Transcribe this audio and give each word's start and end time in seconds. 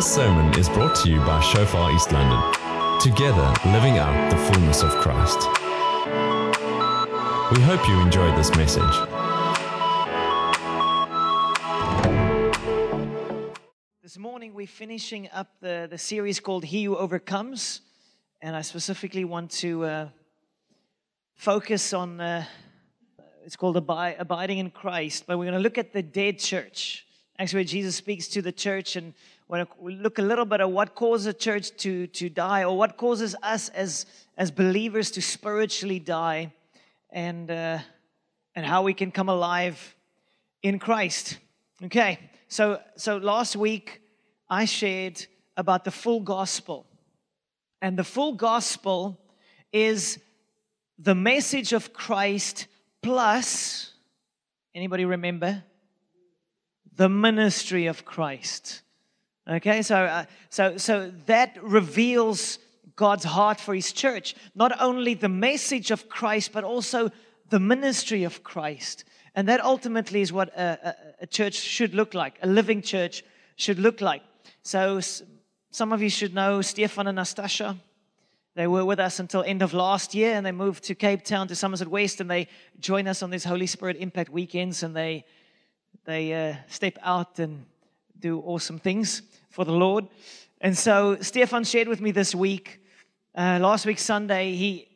This 0.00 0.14
sermon 0.14 0.58
is 0.58 0.66
brought 0.70 0.96
to 1.02 1.10
you 1.10 1.18
by 1.26 1.38
Shofar 1.40 1.92
East 1.92 2.10
London. 2.10 3.00
Together, 3.02 3.52
living 3.66 3.98
out 3.98 4.30
the 4.30 4.36
fullness 4.38 4.82
of 4.82 4.92
Christ. 4.92 5.38
We 7.52 7.60
hope 7.60 7.86
you 7.86 8.00
enjoyed 8.00 8.34
this 8.34 8.48
message. 8.56 8.82
This 14.02 14.16
morning, 14.16 14.54
we're 14.54 14.66
finishing 14.66 15.28
up 15.34 15.48
the, 15.60 15.86
the 15.90 15.98
series 15.98 16.40
called 16.40 16.64
He 16.64 16.84
Who 16.84 16.96
Overcomes. 16.96 17.82
And 18.40 18.56
I 18.56 18.62
specifically 18.62 19.26
want 19.26 19.50
to 19.50 19.84
uh, 19.84 20.08
focus 21.34 21.92
on, 21.92 22.22
uh, 22.22 22.46
it's 23.44 23.56
called 23.56 23.76
Abi- 23.76 24.16
Abiding 24.18 24.56
in 24.56 24.70
Christ, 24.70 25.24
but 25.26 25.36
we're 25.36 25.44
going 25.44 25.58
to 25.58 25.62
look 25.62 25.76
at 25.76 25.92
the 25.92 26.02
dead 26.02 26.38
church. 26.38 27.04
Actually, 27.38 27.58
where 27.58 27.64
Jesus 27.64 27.96
speaks 27.96 28.28
to 28.28 28.40
the 28.40 28.52
church, 28.52 28.96
and 28.96 29.12
we're 29.50 29.64
to 29.64 30.02
look 30.02 30.20
a 30.20 30.22
little 30.22 30.44
bit 30.44 30.60
at 30.60 30.70
what 30.70 30.94
causes 30.94 31.26
a 31.26 31.32
church 31.32 31.76
to, 31.78 32.06
to 32.06 32.28
die, 32.28 32.62
or 32.62 32.78
what 32.78 32.96
causes 32.96 33.34
us 33.42 33.68
as, 33.70 34.06
as 34.36 34.52
believers 34.52 35.10
to 35.10 35.20
spiritually 35.20 35.98
die, 35.98 36.52
and, 37.10 37.50
uh, 37.50 37.78
and 38.54 38.64
how 38.64 38.84
we 38.84 38.94
can 38.94 39.10
come 39.10 39.28
alive 39.28 39.96
in 40.62 40.78
Christ. 40.78 41.38
Okay, 41.82 42.20
so 42.46 42.80
so 42.94 43.16
last 43.16 43.56
week 43.56 44.00
I 44.48 44.66
shared 44.66 45.26
about 45.56 45.82
the 45.82 45.90
full 45.90 46.20
gospel. 46.20 46.86
And 47.82 47.98
the 47.98 48.04
full 48.04 48.34
gospel 48.34 49.18
is 49.72 50.20
the 50.96 51.16
message 51.16 51.72
of 51.72 51.92
Christ 51.92 52.68
plus 53.02 53.92
anybody 54.76 55.04
remember 55.04 55.64
the 56.94 57.08
ministry 57.08 57.86
of 57.86 58.04
Christ. 58.04 58.82
Okay, 59.50 59.82
so 59.82 59.96
uh, 59.96 60.24
so 60.48 60.76
so 60.76 61.10
that 61.26 61.58
reveals 61.60 62.60
God's 62.94 63.24
heart 63.24 63.58
for 63.58 63.74
his 63.74 63.92
church, 63.92 64.36
not 64.54 64.80
only 64.80 65.14
the 65.14 65.28
message 65.28 65.90
of 65.90 66.08
Christ 66.08 66.52
but 66.52 66.62
also 66.62 67.10
the 67.48 67.58
ministry 67.58 68.22
of 68.22 68.44
Christ. 68.44 69.04
And 69.34 69.48
that 69.48 69.60
ultimately 69.60 70.20
is 70.20 70.32
what 70.32 70.48
a, 70.50 70.78
a, 71.20 71.24
a 71.24 71.26
church 71.26 71.54
should 71.54 71.94
look 71.94 72.14
like. 72.14 72.38
A 72.42 72.46
living 72.46 72.80
church 72.80 73.24
should 73.56 73.80
look 73.80 74.00
like. 74.00 74.22
So 74.62 75.00
some 75.72 75.92
of 75.92 76.00
you 76.00 76.10
should 76.10 76.32
know 76.32 76.62
Stefan 76.62 77.08
and 77.08 77.18
Nastasha. 77.18 77.76
They 78.54 78.68
were 78.68 78.84
with 78.84 79.00
us 79.00 79.18
until 79.18 79.42
end 79.42 79.62
of 79.62 79.72
last 79.72 80.14
year, 80.14 80.34
and 80.34 80.46
they 80.46 80.52
moved 80.52 80.84
to 80.84 80.94
Cape 80.94 81.24
Town 81.24 81.48
to 81.48 81.56
Somerset 81.56 81.88
West, 81.88 82.20
and 82.20 82.30
they 82.30 82.46
join 82.78 83.08
us 83.08 83.20
on 83.20 83.30
these 83.30 83.44
Holy 83.44 83.66
Spirit 83.66 83.96
Impact 83.96 84.30
weekends, 84.30 84.84
and 84.84 84.94
they 84.94 85.24
they 86.04 86.50
uh, 86.50 86.54
step 86.68 86.98
out 87.02 87.40
and 87.40 87.64
do 88.20 88.40
awesome 88.40 88.78
things 88.78 89.22
for 89.50 89.64
the 89.64 89.72
Lord. 89.72 90.06
And 90.60 90.76
so 90.76 91.16
Stefan 91.20 91.64
shared 91.64 91.88
with 91.88 92.00
me 92.00 92.10
this 92.10 92.34
week, 92.34 92.80
uh, 93.34 93.58
last 93.60 93.86
week 93.86 93.98
Sunday, 93.98 94.54
he 94.54 94.86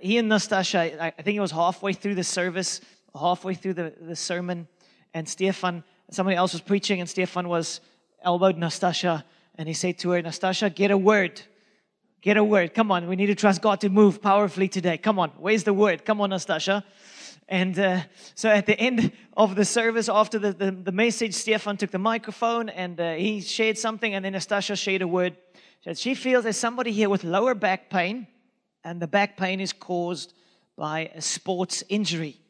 he 0.00 0.18
and 0.18 0.30
Nastasha, 0.30 0.98
I 1.00 1.10
think 1.22 1.36
it 1.36 1.40
was 1.40 1.52
halfway 1.52 1.92
through 1.92 2.16
the 2.16 2.24
service, 2.24 2.80
halfway 3.14 3.54
through 3.54 3.74
the, 3.74 3.94
the 4.00 4.16
sermon, 4.16 4.66
and 5.14 5.28
Stefan, 5.28 5.84
somebody 6.10 6.36
else 6.36 6.52
was 6.52 6.60
preaching, 6.60 7.00
and 7.00 7.08
Stefan 7.08 7.48
was 7.48 7.80
elbowed 8.22 8.56
Nastasha, 8.56 9.22
and 9.54 9.68
he 9.68 9.74
said 9.74 9.98
to 9.98 10.10
her, 10.10 10.22
Nastasha, 10.22 10.74
get 10.74 10.90
a 10.90 10.98
word. 10.98 11.40
Get 12.20 12.36
a 12.36 12.42
word. 12.42 12.74
Come 12.74 12.90
on, 12.90 13.06
we 13.06 13.14
need 13.14 13.26
to 13.26 13.34
trust 13.34 13.62
God 13.62 13.80
to 13.82 13.88
move 13.88 14.20
powerfully 14.20 14.68
today. 14.68 14.98
Come 14.98 15.18
on, 15.18 15.30
where's 15.38 15.62
the 15.62 15.72
word? 15.72 16.04
Come 16.04 16.20
on, 16.20 16.30
Nastasha. 16.30 16.82
And 17.48 17.78
uh, 17.78 18.00
so 18.34 18.48
at 18.48 18.66
the 18.66 18.78
end 18.78 19.12
of 19.36 19.54
the 19.54 19.64
service, 19.64 20.08
after 20.08 20.38
the, 20.38 20.52
the, 20.52 20.70
the 20.72 20.92
message, 20.92 21.34
Stefan 21.34 21.76
took 21.76 21.90
the 21.92 21.98
microphone 21.98 22.68
and 22.68 23.00
uh, 23.00 23.14
he 23.14 23.40
shared 23.40 23.78
something, 23.78 24.14
and 24.14 24.24
then 24.24 24.32
Nastasha 24.32 24.76
shared 24.76 25.02
a 25.02 25.08
word. 25.08 25.36
Said 25.82 25.98
she 25.98 26.14
feels 26.14 26.42
there's 26.42 26.56
somebody 26.56 26.90
here 26.90 27.08
with 27.08 27.22
lower 27.22 27.54
back 27.54 27.88
pain, 27.88 28.26
and 28.82 29.00
the 29.00 29.06
back 29.06 29.36
pain 29.36 29.60
is 29.60 29.72
caused 29.72 30.34
by 30.76 31.10
a 31.14 31.20
sports 31.20 31.84
injury. 31.88 32.40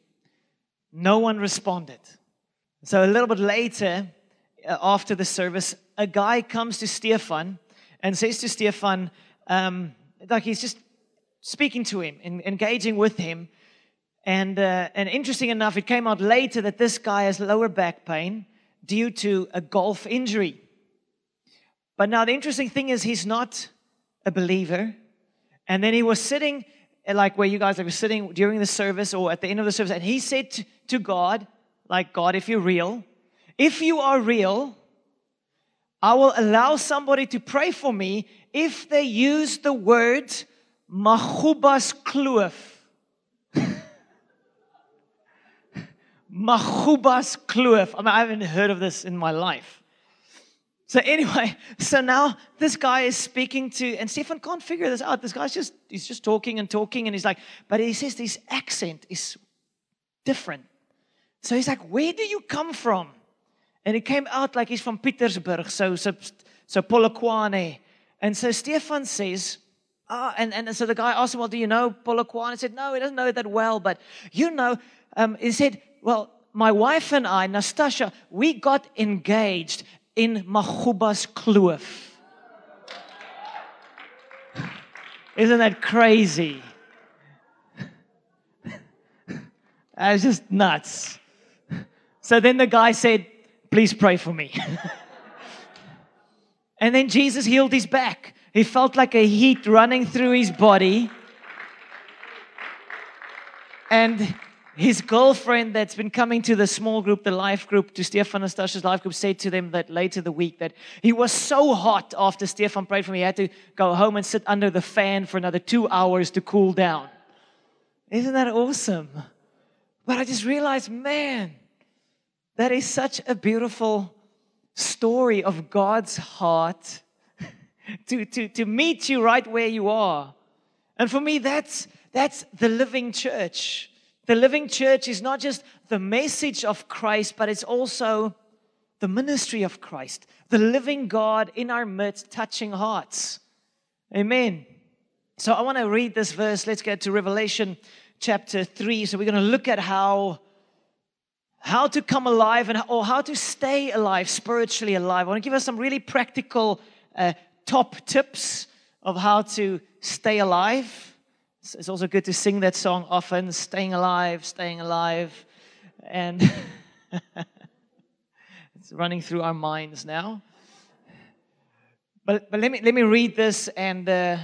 No 0.91 1.19
one 1.19 1.37
responded. 1.37 1.99
So 2.83 3.03
a 3.03 3.07
little 3.07 3.27
bit 3.27 3.39
later, 3.39 4.07
uh, 4.67 4.77
after 4.81 5.13
the 5.13 5.25
service, 5.25 5.75
a 5.97 6.07
guy 6.07 6.41
comes 6.41 6.79
to 6.79 6.87
Stefan 6.87 7.59
and 8.01 8.17
says 8.17 8.39
to 8.39 8.49
Stefan, 8.49 9.11
um, 9.47 9.93
like 10.29 10.43
he's 10.43 10.61
just 10.61 10.79
speaking 11.41 11.83
to 11.85 12.01
him 12.01 12.19
and 12.23 12.41
engaging 12.41 12.97
with 12.97 13.17
him. 13.17 13.49
And, 14.27 14.59
uh, 14.59 14.89
and 14.93 15.07
interesting 15.07 15.51
enough, 15.51 15.77
it 15.77 15.87
came 15.87 16.05
out 16.05 16.19
later 16.19 16.61
that 16.63 16.77
this 16.77 16.97
guy 16.97 17.23
has 17.23 17.39
lower 17.39 17.69
back 17.69 18.03
pain 18.03 18.45
due 18.83 19.09
to 19.09 19.47
a 19.53 19.61
golf 19.61 20.05
injury. 20.05 20.59
But 21.95 22.09
now 22.09 22.25
the 22.25 22.33
interesting 22.33 22.69
thing 22.69 22.89
is 22.89 23.03
he's 23.03 23.25
not 23.25 23.69
a 24.25 24.31
believer. 24.31 24.93
And 25.65 25.81
then 25.81 25.93
he 25.93 26.03
was 26.03 26.19
sitting, 26.19 26.65
uh, 27.07 27.13
like 27.13 27.37
where 27.37 27.47
you 27.47 27.57
guys 27.57 27.77
were 27.77 27.89
sitting 27.89 28.33
during 28.33 28.59
the 28.59 28.65
service 28.65 29.13
or 29.13 29.31
at 29.31 29.39
the 29.39 29.47
end 29.47 29.61
of 29.61 29.65
the 29.65 29.71
service, 29.71 29.93
and 29.93 30.03
he 30.03 30.19
said 30.19 30.65
to, 30.87 30.99
God, 30.99 31.47
like, 31.87 32.11
God, 32.11 32.35
if 32.35 32.49
you're 32.49 32.59
real, 32.59 33.05
if 33.57 33.81
you 33.81 33.99
are 33.99 34.19
real, 34.19 34.75
I 36.01 36.15
will 36.15 36.33
allow 36.35 36.75
somebody 36.75 37.27
to 37.27 37.39
pray 37.39 37.71
for 37.71 37.93
me 37.93 38.27
if 38.51 38.89
they 38.89 39.03
use 39.03 39.59
the 39.59 39.71
word 39.71 40.33
Mahubas 40.91 41.93
Kloof. 42.03 42.76
Magoebaskloof. 46.33 47.93
I 47.93 47.97
mean, 47.97 48.07
I 48.07 48.19
haven't 48.19 48.41
heard 48.41 48.69
of 48.69 48.79
this 48.79 49.05
in 49.05 49.17
my 49.17 49.31
life. 49.31 49.81
So 50.87 51.01
anyway, 51.03 51.55
so 51.79 52.01
now 52.01 52.37
this 52.57 52.75
guy 52.75 53.01
is 53.01 53.15
speaking 53.15 53.69
to, 53.71 53.97
and 53.97 54.09
Stefan 54.09 54.39
can't 54.39 54.63
figure 54.63 54.89
this 54.89 55.01
out. 55.01 55.21
This 55.21 55.33
guy's 55.33 55.53
just, 55.53 55.73
he's 55.89 56.07
just 56.07 56.23
talking 56.23 56.59
and 56.59 56.69
talking, 56.69 57.07
and 57.07 57.13
he's 57.13 57.25
like, 57.25 57.39
but 57.67 57.79
he 57.79 57.93
says 57.93 58.17
his 58.17 58.39
accent 58.49 59.05
is 59.09 59.37
different. 60.25 60.65
So 61.41 61.55
he's 61.55 61.67
like, 61.67 61.81
where 61.89 62.13
do 62.13 62.23
you 62.23 62.41
come 62.41 62.73
from? 62.73 63.09
And 63.85 63.95
he 63.95 64.01
came 64.01 64.27
out 64.31 64.55
like 64.55 64.67
he's 64.67 64.81
from 64.81 64.97
Pietersburg, 64.97 65.69
so 65.69 65.95
so 65.95 66.13
so 66.65 66.81
Polokwane. 66.81 67.79
And 68.19 68.35
so 68.35 68.51
Stefan 68.51 69.05
says, 69.05 69.59
ah, 70.09 70.33
and, 70.37 70.53
and 70.53 70.75
so 70.75 70.85
the 70.85 70.95
guy 70.95 71.11
asked 71.13 71.35
him, 71.35 71.39
well, 71.39 71.47
do 71.47 71.57
you 71.57 71.67
know 71.67 71.95
Polokwane? 72.03 72.51
He 72.51 72.57
said, 72.57 72.73
no, 72.73 72.93
he 72.93 72.99
doesn't 72.99 73.15
know 73.15 73.27
it 73.27 73.35
that 73.35 73.47
well, 73.47 73.79
but 73.79 74.01
you 74.31 74.51
know, 74.51 74.77
um, 75.15 75.37
he 75.39 75.51
said, 75.51 75.81
well, 76.01 76.31
my 76.53 76.71
wife 76.71 77.11
and 77.11 77.27
I, 77.27 77.47
Nastasha, 77.47 78.11
we 78.29 78.53
got 78.53 78.87
engaged 78.97 79.83
in 80.15 80.43
Magoebaskloof. 80.43 81.83
Isn't 85.37 85.59
that 85.59 85.81
crazy? 85.81 86.61
That's 89.95 90.23
just 90.23 90.51
nuts. 90.51 91.19
So 92.21 92.39
then 92.39 92.57
the 92.57 92.67
guy 92.67 92.91
said, 92.91 93.25
Please 93.69 93.93
pray 93.93 94.17
for 94.17 94.33
me. 94.33 94.51
and 96.79 96.95
then 96.95 97.09
Jesus 97.09 97.45
healed 97.45 97.71
his 97.71 97.85
back. 97.85 98.33
He 98.53 98.63
felt 98.63 98.95
like 98.95 99.13
a 99.13 99.25
heat 99.25 99.67
running 99.67 100.05
through 100.05 100.31
his 100.31 100.51
body. 100.51 101.11
And 103.89 104.35
his 104.77 105.01
girlfriend 105.01 105.73
that's 105.73 105.95
been 105.95 106.11
coming 106.11 106.41
to 106.43 106.55
the 106.55 106.67
small 106.67 107.01
group, 107.01 107.23
the 107.23 107.31
life 107.31 107.67
group, 107.67 107.93
to 107.95 108.03
Stefan 108.03 108.43
and 108.43 108.51
Stasha's 108.51 108.83
life 108.83 109.01
group, 109.01 109.15
said 109.15 109.39
to 109.39 109.49
them 109.49 109.71
that 109.71 109.89
later 109.89 110.21
the 110.21 110.31
week 110.31 110.59
that 110.59 110.73
he 111.01 111.11
was 111.11 111.31
so 111.31 111.73
hot 111.73 112.13
after 112.17 112.45
Stefan 112.45 112.85
prayed 112.85 113.03
for 113.03 113.11
me, 113.11 113.19
he 113.19 113.23
had 113.23 113.35
to 113.37 113.49
go 113.75 113.95
home 113.95 114.15
and 114.15 114.25
sit 114.25 114.43
under 114.45 114.69
the 114.69 114.81
fan 114.81 115.25
for 115.25 115.37
another 115.37 115.57
two 115.57 115.89
hours 115.89 116.29
to 116.31 116.41
cool 116.41 116.73
down. 116.73 117.09
Isn't 118.11 118.33
that 118.33 118.47
awesome? 118.47 119.09
But 120.05 120.19
I 120.19 120.25
just 120.25 120.45
realized, 120.45 120.89
man, 120.89 121.55
that 122.55 122.71
is 122.71 122.85
such 122.85 123.19
a 123.27 123.33
beautiful 123.33 124.13
story 124.75 125.43
of 125.43 125.71
God's 125.71 126.17
heart 126.17 127.01
to, 128.07 128.25
to, 128.25 128.47
to 128.49 128.65
meet 128.65 129.09
you 129.09 129.23
right 129.23 129.45
where 129.45 129.67
you 129.67 129.89
are. 129.89 130.35
And 130.97 131.09
for 131.09 131.19
me, 131.19 131.39
that's, 131.39 131.87
that's 132.11 132.45
the 132.53 132.69
living 132.69 133.11
church. 133.11 133.91
The 134.27 134.35
living 134.35 134.67
church 134.67 135.07
is 135.07 135.21
not 135.21 135.39
just 135.39 135.63
the 135.87 135.99
message 135.99 136.63
of 136.63 136.87
Christ, 136.87 137.35
but 137.37 137.49
it's 137.49 137.63
also 137.63 138.35
the 138.99 139.07
ministry 139.07 139.63
of 139.63 139.79
Christ, 139.79 140.27
the 140.49 140.57
living 140.57 141.07
God 141.07 141.51
in 141.55 141.71
our 141.71 141.85
midst, 141.85 142.29
touching 142.29 142.71
hearts. 142.71 143.39
Amen. 144.15 144.65
So 145.37 145.53
I 145.53 145.61
want 145.61 145.77
to 145.77 145.87
read 145.87 146.13
this 146.13 146.33
verse. 146.33 146.67
Let's 146.67 146.81
get 146.81 147.01
to 147.01 147.11
Revelation 147.11 147.77
chapter 148.19 148.63
3. 148.63 149.05
So 149.05 149.17
we're 149.17 149.25
going 149.25 149.35
to 149.35 149.41
look 149.41 149.67
at 149.67 149.79
how 149.79 150.39
how 151.59 151.87
to 151.87 152.01
come 152.01 152.27
alive 152.27 152.69
and 152.69 152.81
or 152.87 153.03
how 153.03 153.21
to 153.21 153.35
stay 153.35 153.91
alive 153.91 154.29
spiritually 154.29 154.95
alive. 154.95 155.27
I 155.27 155.29
want 155.29 155.43
to 155.43 155.47
give 155.47 155.53
us 155.53 155.65
some 155.65 155.77
really 155.77 155.99
practical 155.99 156.79
uh, 157.15 157.33
top 157.65 158.05
tips 158.05 158.67
of 159.03 159.17
how 159.17 159.41
to 159.41 159.81
stay 159.99 160.39
alive. 160.39 161.16
It's, 161.75 161.89
also 161.89 162.07
good 162.07 162.23
to 162.25 162.33
sing 162.33 162.61
that 162.61 162.75
song 162.75 163.05
often, 163.09 163.51
staying 163.51 163.93
alive, 163.93 164.45
staying 164.45 164.79
alive. 164.79 165.45
And 166.01 166.41
it's 168.79 168.93
running 168.93 169.21
through 169.21 169.41
our 169.41 169.53
minds 169.53 170.05
now. 170.05 170.41
But, 172.23 172.49
but 172.49 172.61
let, 172.61 172.71
me, 172.71 172.79
let 172.81 172.93
me 172.93 173.01
read 173.01 173.35
this. 173.35 173.67
And 173.69 174.07
uh, 174.07 174.37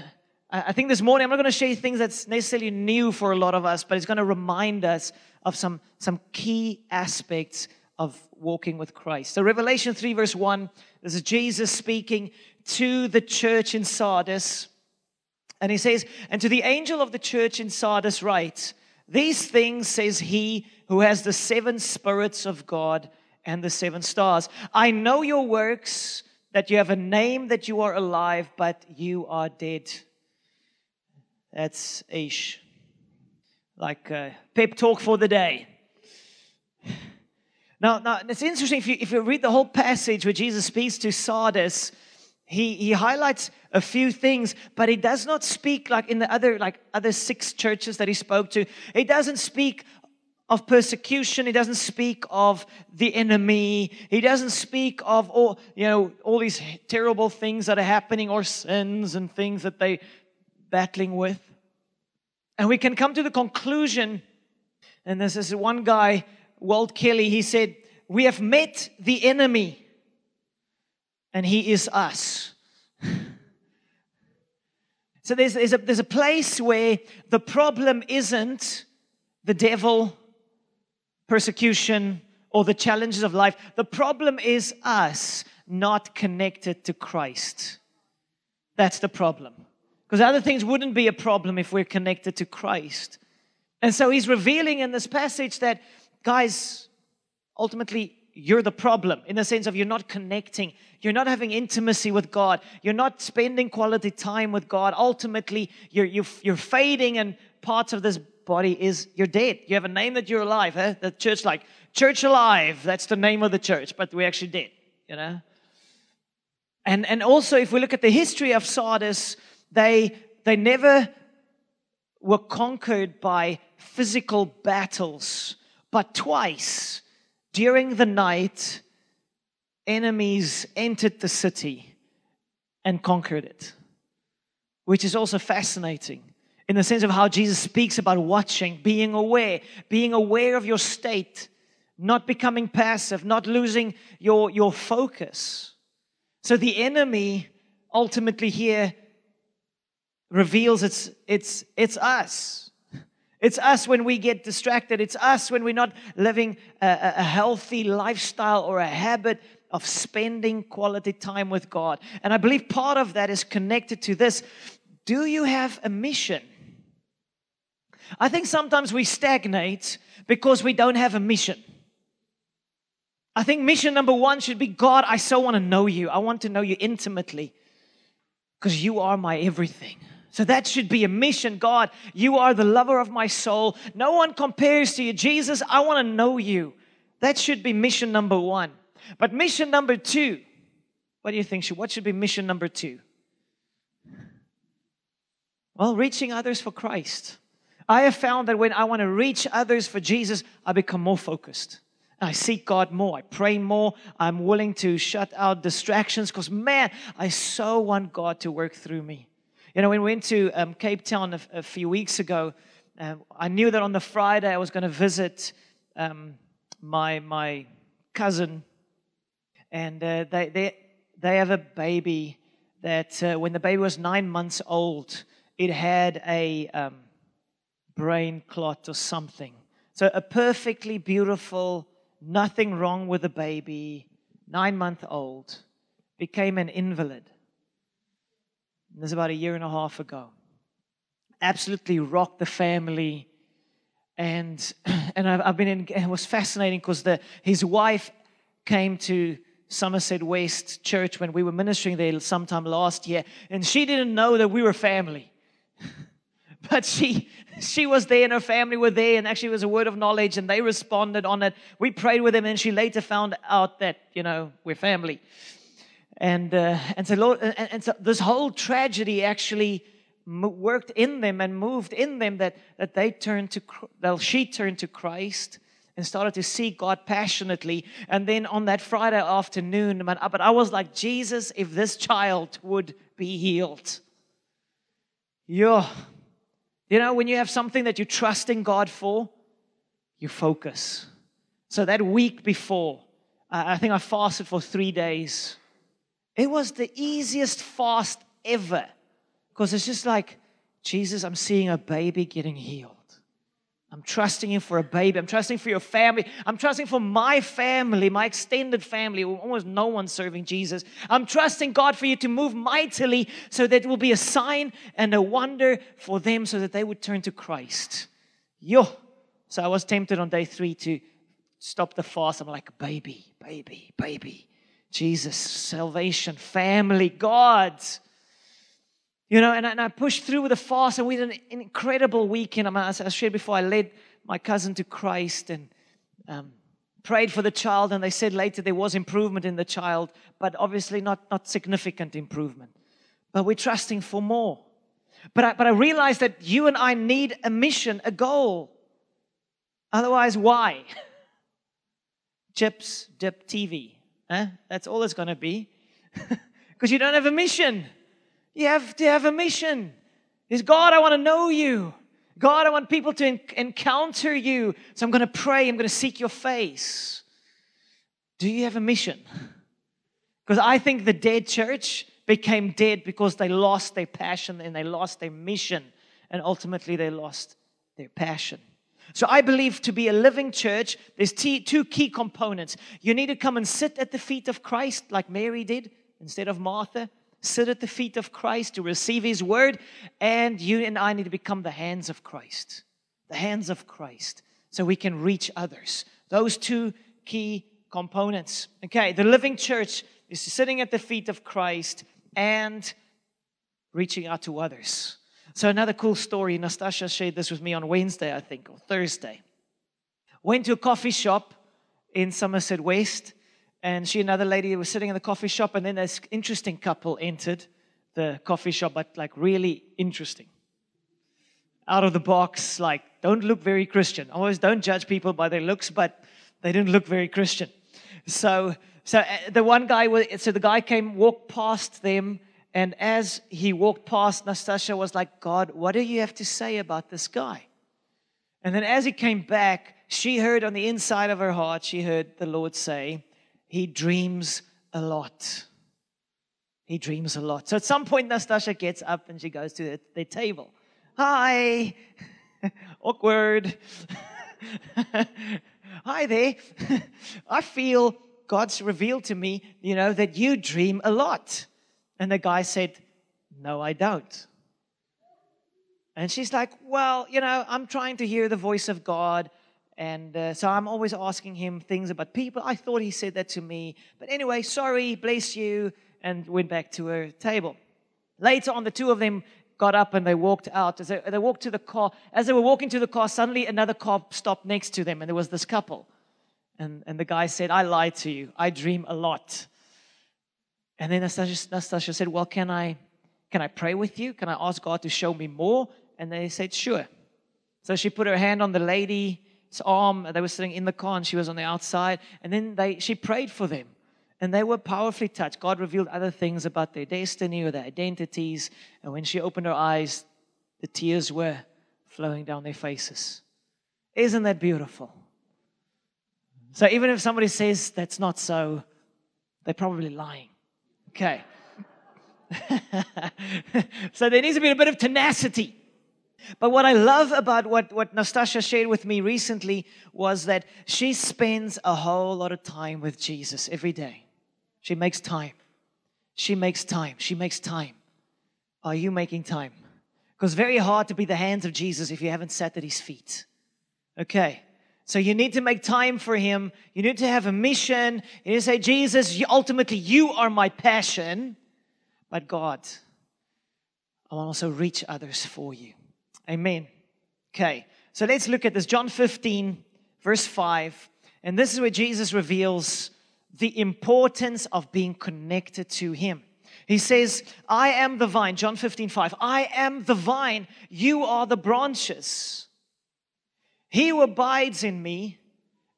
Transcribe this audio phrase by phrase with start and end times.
[0.51, 3.31] I I think this morning I'm not going to share things that's necessarily new for
[3.31, 7.69] a lot of us, but it's going to remind us of some, some key aspects
[7.97, 9.33] of walking with Christ.
[9.33, 10.69] So, Revelation 3, verse 1,
[11.01, 12.31] this is Jesus speaking
[12.65, 14.67] to the church in Sardis.
[15.63, 18.73] And he says, And to the angel of the church in Sardis, write,
[19.07, 23.09] These things says he who has the seven spirits of God
[23.45, 24.49] and the seven stars.
[24.73, 29.25] I know your works, that you have a name, that you are alive, but you
[29.27, 29.89] are dead.
[31.53, 32.59] That's ish.
[33.77, 35.69] Like a pep talk for the day.
[37.79, 40.97] Now, now it's interesting if you, if you read the whole passage where Jesus speaks
[40.97, 41.93] to Sardis,
[42.45, 46.59] he, he highlights a few things, but he does not speak like in the other
[46.59, 48.65] like other six churches that he spoke to.
[48.93, 49.85] He doesn't speak
[50.49, 51.45] of persecution.
[51.45, 53.91] He doesn't speak of the enemy.
[54.09, 58.43] He doesn't speak of all you know all these terrible things that are happening or
[58.43, 59.99] sins and things that they
[60.69, 61.39] battling with.
[62.57, 64.21] And we can come to the conclusion,
[65.05, 66.25] and this is one guy
[66.63, 67.75] Walt Kelly, he said,
[68.07, 69.82] We have met the enemy,
[71.33, 72.53] and he is us.
[75.23, 76.99] so there's, there's, a, there's a place where
[77.29, 78.85] the problem isn't
[79.43, 80.15] the devil,
[81.27, 83.55] persecution, or the challenges of life.
[83.75, 87.79] The problem is us not connected to Christ.
[88.75, 89.53] That's the problem.
[90.05, 93.17] Because other things wouldn't be a problem if we're connected to Christ.
[93.81, 95.81] And so he's revealing in this passage that
[96.23, 96.87] guys,
[97.57, 100.73] ultimately, you're the problem in the sense of you're not connecting.
[101.01, 102.61] You're not having intimacy with God.
[102.81, 104.93] You're not spending quality time with God.
[104.97, 109.59] Ultimately, you're, you're, you're fading, and parts of this body is you're dead.
[109.67, 110.75] You have a name that you're alive.
[110.77, 110.95] Eh?
[110.99, 111.63] The church, like,
[111.93, 114.71] church alive, that's the name of the church, but we're actually dead,
[115.07, 115.41] you know?
[116.85, 119.37] And, and also, if we look at the history of Sardis,
[119.71, 121.07] they, they never
[122.19, 125.55] were conquered by physical battles
[125.91, 127.02] but twice
[127.53, 128.81] during the night,
[129.87, 131.95] enemies entered the city
[132.83, 133.73] and conquered it,
[134.85, 136.33] which is also fascinating
[136.67, 140.77] in the sense of how Jesus speaks about watching, being aware, being aware of your
[140.77, 141.49] state,
[141.97, 145.73] not becoming passive, not losing your, your focus.
[146.43, 147.49] So the enemy
[147.93, 148.93] ultimately here
[150.31, 152.62] reveals it's, it's, it's us.
[153.43, 155.01] It's us when we get distracted.
[155.01, 160.63] It's us when we're not living a, a, healthy lifestyle or a habit of spending
[160.63, 161.99] quality time with God.
[162.23, 164.43] And I believe part of that is connected to this.
[165.05, 166.41] Do you have a mission?
[168.17, 171.61] I think sometimes we stagnate because we don't have a mission.
[173.35, 176.07] I think mission number one should be God, I so want to know you.
[176.07, 177.53] I want to know you intimately
[178.57, 179.97] because you are my everything.
[180.33, 181.59] So that should be a mission.
[181.59, 183.77] God, you are the lover of my soul.
[183.93, 185.13] No one compares to you.
[185.13, 186.73] Jesus, I want to know you.
[187.19, 188.71] That should be mission number one.
[189.19, 190.41] But mission number two,
[191.21, 191.67] what do you think?
[191.67, 192.99] What should be mission number two?
[195.75, 197.37] Well, reaching others for Christ.
[197.87, 201.17] I have found that when I want to reach others for Jesus, I become more
[201.17, 201.79] focused.
[202.19, 203.19] I seek God more.
[203.19, 203.93] I pray more.
[204.19, 209.03] I'm willing to shut out distractions because, man, I so want God to work through
[209.03, 209.27] me.
[209.75, 212.53] You know, when we went to um, Cape Town a, a, few weeks ago,
[212.99, 215.51] uh, I knew that on the Friday I was going to visit
[215.95, 216.35] um,
[216.79, 217.65] my my
[218.13, 218.63] cousin,
[219.71, 220.77] and uh, they they
[221.17, 222.37] they have a baby
[222.83, 225.23] that uh, when the baby was nine months old,
[225.57, 226.97] it had a um,
[227.95, 229.55] brain clot or something.
[229.93, 231.87] So a perfectly beautiful,
[232.21, 234.05] nothing wrong with the baby,
[234.47, 235.57] nine month old,
[236.19, 237.27] became an invalid.
[238.95, 240.29] This was about a year and a half ago.
[241.41, 243.27] Absolutely rocked the family.
[244.17, 244.73] And,
[245.15, 248.11] and I've, I've been in, it was fascinating because the, his wife
[248.65, 253.85] came to Somerset West Church when we were ministering there sometime last year, and she
[253.85, 255.31] didn't know that we were family.
[256.69, 259.67] but she she was there and her family were there and actually it was a
[259.67, 263.01] word of knowledge and they responded on it we prayed with them and she later
[263.01, 265.21] found out that you know we're family
[266.17, 269.83] and, uh, and so, Lord, and, and, so this whole tragedy actually
[270.25, 273.61] worked in them and moved in them that, that they turned to,
[274.01, 275.59] well, she turned to Christ
[275.97, 277.85] and started to see God passionately.
[278.07, 282.95] And then on that Friday afternoon, but I was like, Jesus, if this child would
[283.17, 283.99] be healed.
[285.47, 285.87] Yeah.
[286.89, 289.29] You know, when you have something that you're trusting God for,
[290.19, 291.07] you focus.
[291.69, 293.03] So that week before,
[293.49, 295.57] I think I fasted for three days
[296.35, 298.85] It was the easiest fast ever
[299.49, 300.39] because it's just like,
[300.81, 302.91] Jesus, I'm seeing a baby getting healed.
[303.93, 305.19] I'm trusting you for a baby.
[305.19, 306.25] I'm trusting for your family.
[306.47, 310.83] I'm trusting for my family, my extended family, almost no one serving Jesus.
[311.11, 314.73] I'm trusting God for you to move mightily so that it will be a sign
[314.95, 318.07] and a wonder for them so that they would turn to Christ.
[318.59, 318.87] Yo.
[319.47, 320.99] So I was tempted on day three to
[321.59, 322.41] stop the fast.
[322.41, 324.47] I'm like, baby, baby, baby.
[324.93, 327.81] Jesus, salvation, family, God.
[329.27, 332.27] You know, and, and I pushed through with the fast, and we had an incredible
[332.27, 332.67] weekend.
[332.67, 333.89] I, mean, as I shared before, I led
[334.23, 335.69] my cousin to Christ and
[336.27, 336.53] um,
[337.01, 340.55] prayed for the child, and they said later there was improvement in the child, but
[340.59, 342.69] obviously not, not significant improvement.
[343.31, 344.59] But we're trusting for more.
[345.33, 348.71] But I, but I realized that you and I need a mission, a goal.
[349.91, 350.83] Otherwise, why?
[352.53, 353.95] Chips, dip, TV.
[354.29, 354.47] Eh?
[354.69, 355.69] That's all it's going to be.
[356.73, 357.85] Because you don't have a mission.
[358.53, 359.93] You have to have a mission.
[360.49, 361.93] Is God, I want to know you.
[362.37, 364.75] God, I want people to en- encounter you.
[364.93, 365.69] So I'm going to pray.
[365.69, 367.23] I'm going to seek your face.
[368.37, 369.23] Do you have a mission?
[370.45, 374.83] Because I think the dead church became dead because they lost their passion and they
[374.83, 375.85] lost their mission.
[376.29, 377.55] And ultimately, they lost
[377.95, 378.59] their passion.
[379.13, 382.77] So I believe to be a living church, there's two key components.
[383.01, 386.47] You need to come and sit at the feet of Christ like Mary did instead
[386.47, 387.09] of Martha
[387.43, 389.79] sit at the feet of Christ, to receive His word,
[390.19, 392.83] and you and I need to become the hands of Christ.
[393.29, 394.41] The hands of Christ,
[394.71, 396.05] so we can reach others.
[396.29, 396.93] Those two
[397.25, 398.69] key components.
[398.85, 402.03] Okay, the living church is sitting at the feet of Christ
[402.35, 402.91] and
[403.93, 405.17] reaching out to others.
[405.53, 409.41] So, another cool story, Nastasia shared this with me on Wednesday, I think, or Thursday.
[410.41, 411.53] Went to a coffee shop
[412.13, 413.33] in Somerset West
[413.83, 416.77] and she and another lady were sitting in the coffee shop, and then this interesting
[416.77, 417.65] couple entered
[418.13, 420.47] the coffee shop, but like really interesting.
[421.85, 424.31] Out of the box, like, don't look very Christian.
[424.31, 426.23] Always don't judge people by their looks, but
[426.61, 427.69] they didn't look very Christian.
[428.25, 432.39] So, so uh, the one guy, so the guy came, walked past them,
[432.73, 436.77] and as he walked past, Nastasia was like, God, what do you have to say
[436.77, 437.67] about this guy?
[438.63, 442.01] And then as he came back, she heard on the inside of her heart, she
[442.01, 443.25] heard the Lord say,
[443.67, 444.61] he dreams
[444.91, 445.65] a lot.
[446.85, 447.67] He dreams a lot.
[447.67, 450.73] So at some point, Nastasia gets up and she goes to the table.
[451.17, 451.95] Hi.
[453.01, 453.77] Awkward.
[456.05, 456.55] Hi there.
[457.49, 458.15] I feel
[458.47, 461.65] God's revealed to me, you know, that you dream a lot.
[462.19, 462.97] And the guy said,
[463.59, 464.47] No, I don't.
[466.15, 469.49] And she's like, Well, you know, I'm trying to hear the voice of God.
[469.97, 472.61] And uh, so I'm always asking him things about people.
[472.65, 473.95] I thought he said that to me.
[474.19, 475.91] But anyway, sorry, bless you,
[476.21, 477.75] and went back to her table.
[478.39, 479.43] Later on, the two of them
[479.77, 480.99] got up and they walked out.
[480.99, 483.65] As they, they walked to the car, as they were walking to the car, suddenly
[483.67, 486.07] another car stopped next to them, and there was this couple.
[486.79, 488.51] And, and the guy said, I lied to you.
[488.57, 489.67] I dream a lot.
[490.99, 492.97] And then Nastasia, Nastasia said, Well, can I,
[493.51, 494.33] can I pray with you?
[494.33, 495.87] Can I ask God to show me more?
[496.17, 497.07] And they said, Sure.
[497.83, 499.37] So she put her hand on the lady's
[499.83, 500.27] arm.
[500.31, 502.19] They were sitting in the car and she was on the outside.
[502.41, 503.87] And then they, she prayed for them.
[504.39, 505.59] And they were powerfully touched.
[505.59, 508.71] God revealed other things about their destiny or their identities.
[509.01, 510.25] And when she opened her eyes,
[510.79, 511.57] the tears were
[512.07, 513.41] flowing down their faces.
[514.15, 515.13] Isn't that beautiful?
[516.73, 518.83] So even if somebody says that's not so,
[519.63, 520.49] they're probably lying.
[521.15, 521.41] Okay.
[524.13, 525.75] so there needs to be a bit of tenacity.
[526.59, 531.13] But what I love about what, what Nastasia shared with me recently was that she
[531.13, 534.25] spends a whole lot of time with Jesus every day.
[534.81, 535.53] She makes time.
[536.35, 537.15] She makes time.
[537.17, 537.95] She makes time.
[538.83, 539.71] Are you making time?
[540.35, 542.83] Because it's very hard to be the hands of Jesus if you haven't sat at
[542.83, 543.45] his feet.
[544.19, 544.63] Okay.
[545.05, 546.71] So you need to make time for him.
[546.93, 548.23] You need to have a mission.
[548.45, 551.57] You need to say, Jesus, you, ultimately you are my passion.
[552.29, 552.79] But God,
[554.31, 555.93] I want to also reach others for you.
[556.49, 556.87] Amen.
[557.53, 558.85] Okay, so let's look at this.
[558.85, 559.83] John 15,
[560.21, 561.09] verse 5.
[561.43, 563.11] And this is where Jesus reveals
[563.59, 566.41] the importance of being connected to Him.
[566.87, 569.35] He says, I am the vine, John 15, 5.
[569.39, 572.67] I am the vine, you are the branches.
[573.93, 575.37] He who abides in me,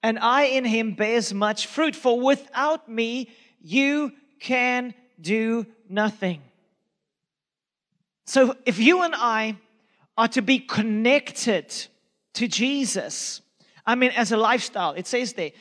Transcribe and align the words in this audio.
and 0.03 0.19
I 0.19 0.47
in 0.47 0.65
him 0.65 0.95
bears 0.95 1.33
much 1.33 1.65
fruit, 1.65 1.95
for 1.95 2.19
without 2.19 2.89
me 2.89 3.29
you 3.61 4.11
can 4.41 4.93
do 5.21 5.65
nothing. 5.87 6.41
So 8.25 8.53
if 8.65 8.79
you 8.79 9.03
and 9.03 9.15
I 9.15 9.55
are 10.17 10.27
to 10.27 10.41
be 10.41 10.59
connected 10.59 11.73
to 12.33 12.49
Jesus. 12.49 13.39
I 13.85 13.95
mean, 13.95 14.11
as 14.11 14.33
a 14.33 14.37
lifestyle, 14.37 14.91
it 14.91 15.07
says 15.07 15.31
there, 15.31 15.51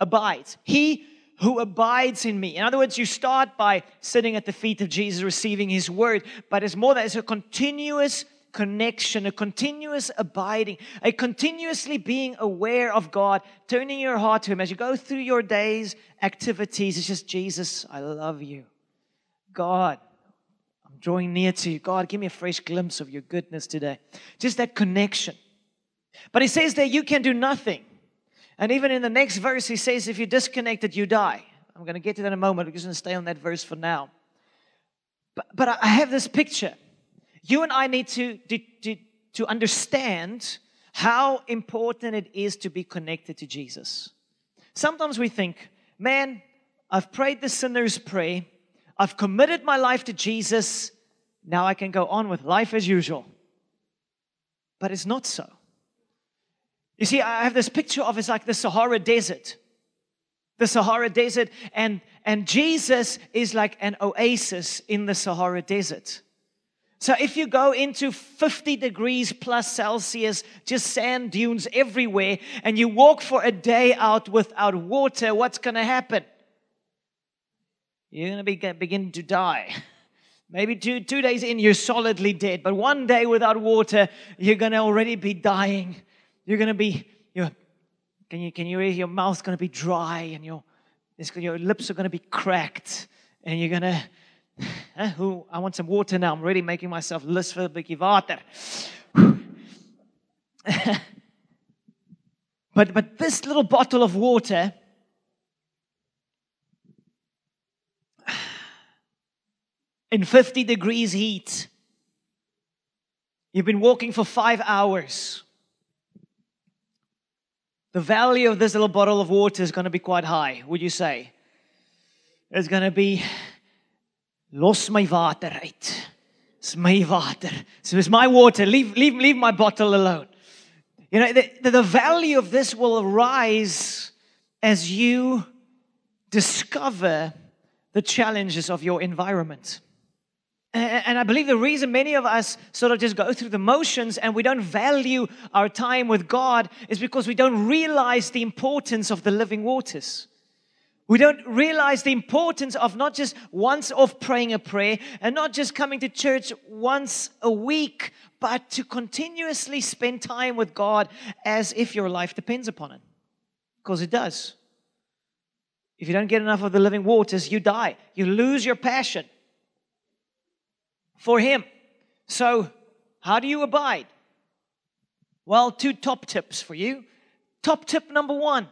abides. 0.00 0.56
He 0.64 1.06
who 1.38 1.60
abides 1.60 2.24
in 2.24 2.40
me. 2.40 2.56
In 2.56 2.64
other 2.64 2.78
words, 2.78 2.98
you 2.98 3.06
start 3.06 3.56
by 3.56 3.84
sitting 4.00 4.34
at 4.34 4.46
the 4.46 4.52
feet 4.52 4.80
of 4.80 4.88
Jesus, 4.88 5.22
receiving 5.22 5.68
his 5.68 5.88
word, 5.88 6.24
but 6.50 6.64
it's 6.64 6.74
more 6.74 6.94
that 6.94 7.06
it's 7.06 7.14
a 7.14 7.22
continuous 7.22 8.24
connection, 8.54 9.26
a 9.26 9.32
continuous 9.32 10.10
abiding, 10.16 10.78
a 11.02 11.12
continuously 11.12 11.98
being 11.98 12.36
aware 12.38 12.94
of 12.94 13.10
God, 13.10 13.42
turning 13.68 14.00
your 14.00 14.16
heart 14.16 14.44
to 14.44 14.52
Him 14.52 14.60
as 14.62 14.70
you 14.70 14.76
go 14.76 14.96
through 14.96 15.18
your 15.18 15.42
days, 15.42 15.94
activities. 16.22 16.96
It's 16.96 17.06
just, 17.06 17.26
Jesus, 17.26 17.84
I 17.90 18.00
love 18.00 18.42
you. 18.42 18.64
God, 19.52 19.98
I'm 20.86 20.98
drawing 21.00 21.34
near 21.34 21.52
to 21.52 21.70
you. 21.70 21.78
God, 21.78 22.08
give 22.08 22.20
me 22.20 22.26
a 22.26 22.30
fresh 22.30 22.60
glimpse 22.60 23.00
of 23.00 23.10
your 23.10 23.22
goodness 23.22 23.66
today. 23.66 23.98
Just 24.38 24.56
that 24.56 24.74
connection. 24.74 25.36
But 26.32 26.40
He 26.40 26.48
says 26.48 26.74
that 26.74 26.88
you 26.88 27.02
can 27.02 27.20
do 27.20 27.34
nothing. 27.34 27.84
And 28.56 28.72
even 28.72 28.90
in 28.90 29.02
the 29.02 29.10
next 29.10 29.38
verse, 29.38 29.66
He 29.66 29.76
says, 29.76 30.08
if 30.08 30.16
you're 30.16 30.26
disconnected, 30.26 30.96
you 30.96 31.04
die. 31.04 31.44
I'm 31.76 31.82
going 31.82 31.94
to 31.94 32.00
get 32.00 32.16
to 32.16 32.22
that 32.22 32.28
in 32.28 32.32
a 32.32 32.36
moment. 32.36 32.68
We're 32.68 32.72
just 32.72 32.84
going 32.84 32.92
to 32.92 32.98
stay 32.98 33.14
on 33.14 33.24
that 33.24 33.36
verse 33.36 33.64
for 33.64 33.74
now. 33.74 34.10
But, 35.34 35.46
but 35.54 35.68
I 35.68 35.88
have 35.88 36.10
this 36.10 36.28
picture 36.28 36.74
you 37.44 37.62
and 37.62 37.72
I 37.72 37.86
need 37.86 38.08
to, 38.08 38.38
to, 38.48 38.96
to 39.34 39.46
understand 39.46 40.58
how 40.92 41.42
important 41.46 42.14
it 42.14 42.30
is 42.32 42.56
to 42.58 42.70
be 42.70 42.84
connected 42.84 43.36
to 43.38 43.46
Jesus. 43.46 44.10
Sometimes 44.74 45.18
we 45.18 45.28
think, 45.28 45.68
man, 45.98 46.42
I've 46.90 47.12
prayed 47.12 47.40
the 47.40 47.48
sinner's 47.48 47.98
prayer, 47.98 48.44
I've 48.96 49.16
committed 49.16 49.64
my 49.64 49.76
life 49.76 50.04
to 50.04 50.12
Jesus, 50.12 50.92
now 51.44 51.66
I 51.66 51.74
can 51.74 51.90
go 51.90 52.06
on 52.06 52.28
with 52.28 52.42
life 52.42 52.72
as 52.72 52.88
usual. 52.88 53.26
But 54.78 54.92
it's 54.92 55.06
not 55.06 55.26
so. 55.26 55.48
You 56.96 57.06
see, 57.06 57.20
I 57.20 57.44
have 57.44 57.54
this 57.54 57.68
picture 57.68 58.02
of 58.02 58.18
it's 58.18 58.28
like 58.28 58.44
the 58.44 58.54
Sahara 58.54 58.98
Desert. 58.98 59.56
The 60.58 60.68
Sahara 60.68 61.10
Desert, 61.10 61.50
and, 61.72 62.00
and 62.24 62.46
Jesus 62.46 63.18
is 63.32 63.54
like 63.54 63.76
an 63.80 63.96
oasis 64.00 64.80
in 64.86 65.06
the 65.06 65.14
Sahara 65.14 65.60
Desert. 65.60 66.22
So 67.00 67.14
if 67.20 67.36
you 67.36 67.46
go 67.46 67.72
into 67.72 68.12
50 68.12 68.76
degrees 68.76 69.32
plus 69.32 69.70
Celsius, 69.72 70.42
just 70.64 70.86
sand 70.86 71.32
dunes 71.32 71.68
everywhere, 71.72 72.38
and 72.62 72.78
you 72.78 72.88
walk 72.88 73.20
for 73.20 73.42
a 73.42 73.52
day 73.52 73.94
out 73.94 74.28
without 74.28 74.74
water, 74.74 75.34
what's 75.34 75.58
going 75.58 75.74
to 75.74 75.84
happen? 75.84 76.24
You're 78.10 78.28
going 78.28 78.38
to 78.38 78.44
be, 78.44 78.72
begin 78.72 79.12
to 79.12 79.22
die. 79.22 79.74
Maybe 80.50 80.76
two, 80.76 81.00
two 81.00 81.20
days 81.20 81.42
in, 81.42 81.58
you're 81.58 81.74
solidly 81.74 82.32
dead. 82.32 82.62
But 82.62 82.74
one 82.74 83.06
day 83.06 83.26
without 83.26 83.60
water, 83.60 84.08
you're 84.38 84.54
going 84.54 84.72
to 84.72 84.78
already 84.78 85.16
be 85.16 85.34
dying. 85.34 85.96
You're 86.46 86.58
going 86.58 86.68
to 86.68 86.74
be, 86.74 87.08
you 87.34 87.50
can 88.30 88.40
you, 88.40 88.52
can 88.52 88.66
you 88.66 88.78
your 88.80 89.08
mouth's 89.08 89.42
going 89.42 89.56
to 89.56 89.60
be 89.60 89.68
dry 89.68 90.20
and 90.34 90.44
your, 90.44 90.62
your 91.34 91.58
lips 91.58 91.90
are 91.90 91.94
going 91.94 92.04
to 92.04 92.10
be 92.10 92.18
cracked 92.18 93.08
and 93.42 93.58
you're 93.58 93.68
going 93.68 93.82
to, 93.82 94.02
Eh, 94.96 95.08
who, 95.10 95.44
I 95.50 95.58
want 95.58 95.74
some 95.74 95.88
water 95.88 96.18
now. 96.18 96.32
I'm 96.32 96.42
really 96.42 96.62
making 96.62 96.88
myself 96.88 97.24
lust 97.26 97.54
for 97.54 97.64
a 97.64 97.68
bit 97.68 97.90
of 97.90 98.00
water. 98.00 98.38
but, 102.74 102.94
but 102.94 103.18
this 103.18 103.44
little 103.44 103.64
bottle 103.64 104.02
of 104.04 104.14
water 104.14 104.72
in 110.12 110.24
50 110.24 110.64
degrees 110.64 111.12
heat, 111.12 111.68
you've 113.52 113.66
been 113.66 113.80
walking 113.80 114.12
for 114.12 114.24
five 114.24 114.60
hours. 114.64 115.42
The 117.92 118.00
value 118.00 118.50
of 118.50 118.58
this 118.58 118.74
little 118.74 118.88
bottle 118.88 119.20
of 119.20 119.30
water 119.30 119.62
is 119.62 119.70
going 119.72 119.84
to 119.84 119.90
be 119.90 120.00
quite 120.00 120.24
high, 120.24 120.62
would 120.66 120.82
you 120.82 120.90
say? 120.90 121.30
It's 122.50 122.68
going 122.68 122.82
to 122.82 122.90
be 122.90 123.22
Los 124.56 124.88
my 124.88 125.04
water 125.10 125.50
uit. 125.62 126.08
It's 126.58 126.76
my 126.76 127.04
water. 127.04 127.50
So 127.82 127.98
it's 127.98 128.08
my 128.08 128.28
water. 128.28 128.64
Leave, 128.64 128.96
leave, 128.96 129.16
leave 129.16 129.36
my 129.36 129.50
bottle 129.50 129.96
alone. 129.96 130.28
You 131.10 131.20
know, 131.20 131.32
the, 131.32 131.50
the, 131.60 131.70
the 131.72 131.82
value 131.82 132.38
of 132.38 132.52
this 132.52 132.72
will 132.72 133.00
arise 133.00 134.12
as 134.62 134.90
you 134.90 135.44
discover 136.30 137.34
the 137.94 138.02
challenges 138.02 138.70
of 138.70 138.84
your 138.84 139.02
environment. 139.02 139.80
And 140.72 141.18
I 141.18 141.24
believe 141.24 141.46
the 141.46 141.56
reason 141.56 141.92
many 141.92 142.14
of 142.14 142.24
us 142.24 142.56
sort 142.72 142.90
of 142.92 142.98
just 142.98 143.14
go 143.14 143.32
through 143.32 143.50
the 143.50 143.58
motions 143.58 144.18
and 144.18 144.34
we 144.34 144.42
don't 144.42 144.60
value 144.60 145.26
our 145.52 145.68
time 145.68 146.08
with 146.08 146.26
God 146.26 146.68
is 146.88 146.98
because 146.98 147.28
we 147.28 147.34
don't 147.34 147.66
realize 147.66 148.30
the 148.30 148.42
importance 148.42 149.10
of 149.10 149.22
the 149.22 149.30
living 149.30 149.64
waters. 149.64 150.26
We 151.06 151.18
don't 151.18 151.46
realize 151.46 152.02
the 152.02 152.12
importance 152.12 152.74
of 152.76 152.96
not 152.96 153.14
just 153.14 153.36
once 153.50 153.92
off 153.92 154.20
praying 154.20 154.54
a 154.54 154.58
prayer 154.58 154.98
and 155.20 155.34
not 155.34 155.52
just 155.52 155.74
coming 155.74 156.00
to 156.00 156.08
church 156.08 156.52
once 156.66 157.28
a 157.42 157.50
week, 157.50 158.12
but 158.40 158.70
to 158.70 158.84
continuously 158.84 159.82
spend 159.82 160.22
time 160.22 160.56
with 160.56 160.72
God 160.72 161.08
as 161.44 161.74
if 161.76 161.94
your 161.94 162.08
life 162.08 162.34
depends 162.34 162.68
upon 162.68 162.92
it. 162.92 163.02
Because 163.82 164.00
it 164.00 164.10
does. 164.10 164.54
If 165.98 166.08
you 166.08 166.14
don't 166.14 166.26
get 166.26 166.40
enough 166.40 166.62
of 166.62 166.72
the 166.72 166.80
living 166.80 167.04
waters, 167.04 167.52
you 167.52 167.60
die. 167.60 167.96
You 168.14 168.24
lose 168.26 168.64
your 168.64 168.76
passion 168.76 169.26
for 171.18 171.38
Him. 171.38 171.64
So, 172.26 172.70
how 173.20 173.40
do 173.40 173.46
you 173.46 173.62
abide? 173.62 174.06
Well, 175.44 175.70
two 175.70 175.92
top 175.92 176.24
tips 176.24 176.62
for 176.62 176.74
you. 176.74 177.04
Top 177.62 177.84
tip 177.84 178.10
number 178.10 178.34
one 178.34 178.68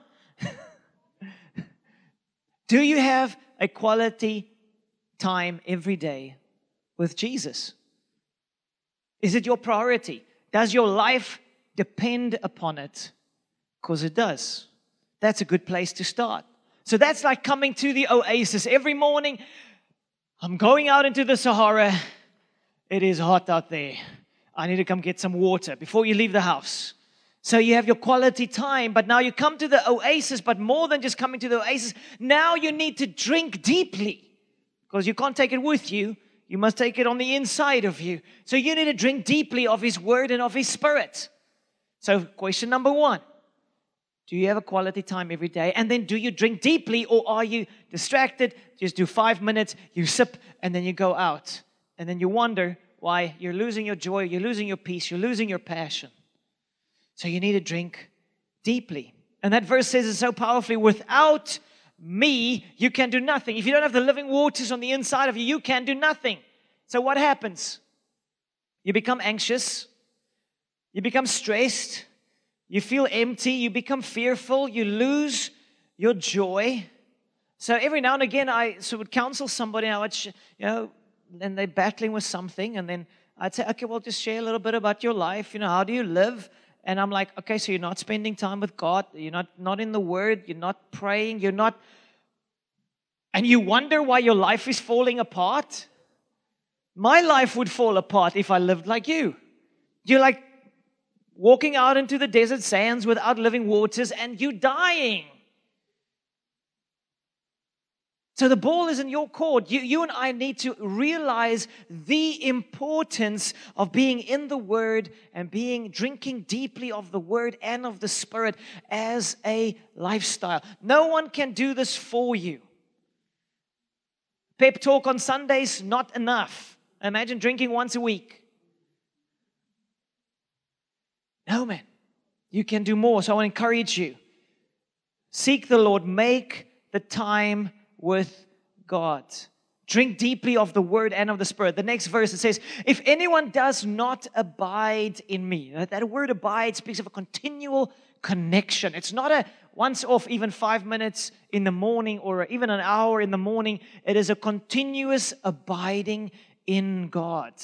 do 2.73 2.81
you 2.81 2.99
have 2.99 3.37
a 3.61 3.69
quality 3.69 4.51
time 5.19 5.61
every 5.67 5.95
day 5.95 6.37
with 6.97 7.15
Jesus? 7.15 7.75
Is 9.21 9.35
it 9.35 9.45
your 9.45 9.59
priority? 9.59 10.25
Does 10.53 10.73
your 10.73 10.89
life 10.89 11.39
depend 11.77 12.39
upon 12.43 12.79
it? 12.79 13.13
Because 13.83 14.03
it 14.05 14.15
does. 14.15 14.69
That's 15.21 15.43
a 15.43 15.45
good 15.45 15.67
place 15.67 15.93
to 15.93 16.03
start. 16.03 16.47
So 16.85 16.97
that's 16.97 17.23
like 17.25 17.45
coming 17.45 17.75
to 17.75 17.93
the 17.93 18.07
oasis 18.11 18.67
every 18.67 18.95
morning. 18.95 19.39
I'm 20.41 20.57
going 20.57 20.89
out 20.89 21.05
into 21.05 21.27
the 21.27 21.37
Sahara. 21.37 21.93
It 22.89 23.03
is 23.03 23.19
hot 23.19 23.51
out 23.51 23.69
there. 23.69 23.97
I 24.55 24.67
need 24.67 24.77
to 24.77 24.85
come 24.85 25.03
get 25.03 25.21
some 25.21 25.35
water 25.35 25.77
before 25.77 26.07
you 26.07 26.15
leave 26.15 26.33
the 26.33 26.41
house. 26.41 26.95
So 27.45 27.59
you 27.59 27.75
have 27.75 27.89
your 27.89 27.97
quality 27.97 28.47
time, 28.47 28.93
but 28.93 29.09
now 29.09 29.19
you 29.19 29.33
come 29.33 29.59
to 29.59 29.67
the 29.67 29.87
oasis, 29.89 30.41
but 30.41 30.61
more 30.61 30.87
than 30.87 31.03
just 31.03 31.19
coming 31.19 31.41
to 31.41 31.49
the 31.49 31.61
oasis, 31.61 31.93
now 32.21 32.55
you 32.55 32.71
need 32.71 32.99
to 32.99 33.07
drink 33.07 33.63
deeply 33.63 34.31
because 34.89 35.09
you 35.09 35.15
can't 35.15 35.37
take 35.37 35.53
it 35.53 35.61
with 35.61 35.91
you. 35.91 36.17
You 36.47 36.59
must 36.59 36.77
take 36.77 37.01
it 37.01 37.07
on 37.07 37.19
the 37.19 37.35
inside 37.35 37.85
of 37.85 38.01
you. 38.01 38.21
So 38.45 38.57
you 38.57 38.77
need 38.77 38.85
to 38.85 38.93
drink 38.93 39.25
deeply 39.25 39.67
of 39.67 39.81
His 39.81 39.99
Word 39.99 40.31
and 40.31 40.41
of 40.41 40.55
His 40.55 40.69
Spirit. 40.69 41.31
So, 41.99 42.25
question 42.25 42.69
number 42.69 42.93
one 42.93 43.21
Do 44.29 44.37
you 44.37 44.47
have 44.47 44.57
a 44.57 44.63
quality 44.63 45.03
time 45.03 45.33
every 45.33 45.49
day? 45.49 45.73
And 45.73 45.91
then, 45.91 46.05
do 46.05 46.17
you 46.17 46.31
drink 46.31 46.61
deeply 46.61 47.07
or 47.07 47.25
are 47.27 47.43
you 47.43 47.67
distracted? 47.91 48.55
Just 48.79 48.95
do 48.95 49.05
five 49.05 49.43
minutes, 49.43 49.75
you 49.95 50.07
sip, 50.07 50.37
and 50.63 50.73
then 50.73 50.85
you 50.85 50.93
go 50.93 51.17
out. 51.17 51.63
And 51.99 52.09
then 52.09 52.21
you 52.21 52.29
wonder 52.29 52.79
why 53.01 53.35
you're 53.41 53.53
losing 53.53 53.85
your 53.85 53.97
joy, 53.97 54.25
you're 54.25 54.41
losing 54.41 54.69
your 54.69 54.77
peace, 54.77 55.11
you're 55.11 55.19
losing 55.19 55.49
your 55.49 55.59
passion. 55.59 56.11
So 57.15 57.29
you 57.29 57.41
need 57.41 57.53
to 57.53 57.61
drink 57.61 58.11
deeply. 58.63 59.15
And 59.43 59.53
that 59.53 59.65
verse 59.65 59.89
says 59.89 60.07
it 60.07 60.15
so 60.15 60.33
powerfully 60.33 60.77
without 60.77 61.59
me, 61.99 62.65
you 62.77 62.91
can 62.91 63.11
do 63.11 63.21
nothing. 63.21 63.57
If 63.57 63.67
you 63.67 63.73
don't 63.73 63.83
have 63.83 63.93
the 63.93 64.01
living 64.01 64.29
waters 64.29 64.73
on 64.73 64.81
the 64.81 64.91
inside 64.91 65.29
of 65.29 65.37
you, 65.37 65.45
you 65.45 65.61
can 65.61 65.85
do 65.85 65.95
nothing. 65.95 66.39
So 66.87 67.01
what 67.01 67.17
happens? 67.17 67.79
You 68.83 68.93
become 68.93 69.21
anxious, 69.23 69.87
you 70.93 71.03
become 71.03 71.27
stressed, 71.27 72.05
you 72.69 72.81
feel 72.81 73.07
empty, 73.11 73.53
you 73.53 73.71
become 73.71 74.03
fearful, 74.03 74.69
you 74.69 74.85
lose 74.85 75.51
your 75.97 76.15
joy. 76.15 76.85
So 77.59 77.77
every 77.77 78.01
now 78.01 78.15
and 78.15 78.23
again, 78.23 78.49
I 78.49 78.79
so 78.81 78.97
would 78.99 79.13
counsel 79.13 79.47
somebody, 79.47 79.87
I 79.87 79.99
would, 79.99 80.25
you 80.25 80.33
know, 80.61 80.91
and 81.41 81.57
they're 81.57 81.69
battling 81.69 82.13
with 82.13 82.25
something, 82.25 82.77
and 82.77 82.89
then 82.89 83.07
I'd 83.39 83.55
say, 83.55 83.65
okay, 83.71 83.87
well, 83.87 84.01
just 84.01 84.21
share 84.21 84.39
a 84.39 84.43
little 84.43 84.59
bit 84.59 84.75
about 84.75 85.03
your 85.03 85.15
life. 85.15 85.55
You 85.55 85.61
know, 85.61 85.69
how 85.69 85.85
do 85.85 85.93
you 85.93 86.03
live? 86.03 86.51
And 86.85 87.01
I'm 87.01 87.11
like, 87.11 87.29
okay, 87.39 87.59
so 87.59 87.73
you're 87.73 87.81
not 87.81 87.99
spending 87.99 88.35
time 88.35 88.61
with 88.61 88.77
God, 88.77 89.07
you're 89.15 89.33
not, 89.33 89.49
not 89.59 89.81
in 89.81 89.93
the 89.93 90.01
Word, 90.01 90.45
you're 90.47 90.57
not 90.57 90.91
praying, 90.91 91.41
you're 91.41 91.53
not, 91.53 91.81
and 93.33 93.47
you 93.47 93.61
wonder 93.61 94.03
why 94.03 94.19
your 94.19 94.35
life 94.35 94.67
is 94.69 94.81
falling 94.81 95.21
apart. 95.21 95.87
My 96.95 97.21
life 97.21 97.57
would 97.57 97.71
fall 97.71 97.97
apart 97.97 98.37
if 98.37 98.51
I 98.51 98.59
lived 98.59 98.87
like 98.87 99.09
you. 99.09 99.37
You're 100.05 100.21
like 100.21 100.43
walking 101.35 101.77
out 101.77 101.97
into 101.97 102.19
the 102.19 102.27
desert 102.27 102.63
sands 102.63 103.07
without 103.07 103.39
living 103.39 103.67
waters 103.67 104.11
and 104.11 104.41
you 104.41 104.53
dying. 104.53 105.25
So 108.35 108.49
the 108.49 108.57
ball 108.57 108.89
is 108.89 108.99
in 108.99 109.11
your 109.11 109.29
court. 109.29 109.71
You, 109.71 109.81
you 109.81 110.03
and 110.03 110.11
I 110.11 110.33
need 110.33 110.59
to 110.61 110.75
realize 110.79 111.69
the 111.91 112.47
importance 112.49 113.53
of 113.77 113.93
being 113.93 114.21
in 114.21 114.49
the 114.49 114.57
Word 114.57 115.11
and 115.35 115.51
being 115.51 115.91
drinking 115.91 116.43
deeply 116.43 116.91
of 116.91 117.13
the 117.13 117.21
Word 117.21 117.59
and 117.61 117.85
of 117.85 118.01
the 118.01 118.09
Spirit 118.09 118.57
as 118.91 119.37
a 119.45 119.77
lifestyle. 119.95 120.63
No 120.81 121.09
one 121.09 121.29
can 121.29 121.53
do 121.53 121.75
this 121.75 121.95
for 121.95 122.35
you. 122.35 122.61
Pep 124.57 124.81
talk 124.81 125.07
on 125.07 125.19
Sundays, 125.19 125.83
not 125.83 126.17
enough. 126.17 126.79
Imagine 127.03 127.39
drinking 127.39 127.71
once 127.71 127.97
a 127.97 128.01
week. 128.01 128.43
No, 131.49 131.67
man. 131.67 131.83
You 132.51 132.65
can 132.65 132.83
do 132.83 132.97
more. 132.97 133.23
So 133.23 133.33
I 133.33 133.37
want 133.37 133.55
to 133.55 133.61
encourage 133.61 133.99
you. 133.99 134.17
Seek 135.33 135.69
the 135.69 135.79
Lord. 135.79 136.07
Make 136.07 136.67
the 136.93 137.01
time 137.01 137.71
with 138.03 138.47
God. 138.87 139.25
Drink 139.87 140.19
deeply 140.19 140.57
of 140.57 140.75
the 140.75 140.83
word 140.83 141.13
and 141.13 141.31
of 141.31 141.39
the 141.39 141.45
spirit. 141.45 141.77
The 141.77 141.83
next 141.83 142.09
verse 142.09 142.33
it 142.35 142.39
says, 142.39 142.61
If 142.85 143.01
anyone 143.07 143.51
does 143.51 143.87
not 143.87 144.27
abide 144.35 145.21
in 145.29 145.49
me, 145.49 145.73
that 145.75 146.09
word 146.09 146.31
abide 146.31 146.77
speaks 146.77 146.99
of 146.99 147.07
a 147.07 147.11
continual 147.11 147.93
connection. 148.21 148.95
It's 148.95 149.13
not 149.13 149.33
a 149.33 149.45
once 149.75 150.05
off, 150.05 150.29
even 150.29 150.51
five 150.51 150.85
minutes 150.85 151.33
in 151.53 151.65
the 151.65 151.73
morning 151.73 152.19
or 152.19 152.45
even 152.47 152.71
an 152.71 152.81
hour 152.81 153.21
in 153.21 153.31
the 153.31 153.39
morning. 153.39 153.81
It 154.05 154.17
is 154.17 154.31
a 154.31 154.35
continuous 154.35 155.33
abiding 155.45 156.31
in 156.67 157.09
God. 157.09 157.55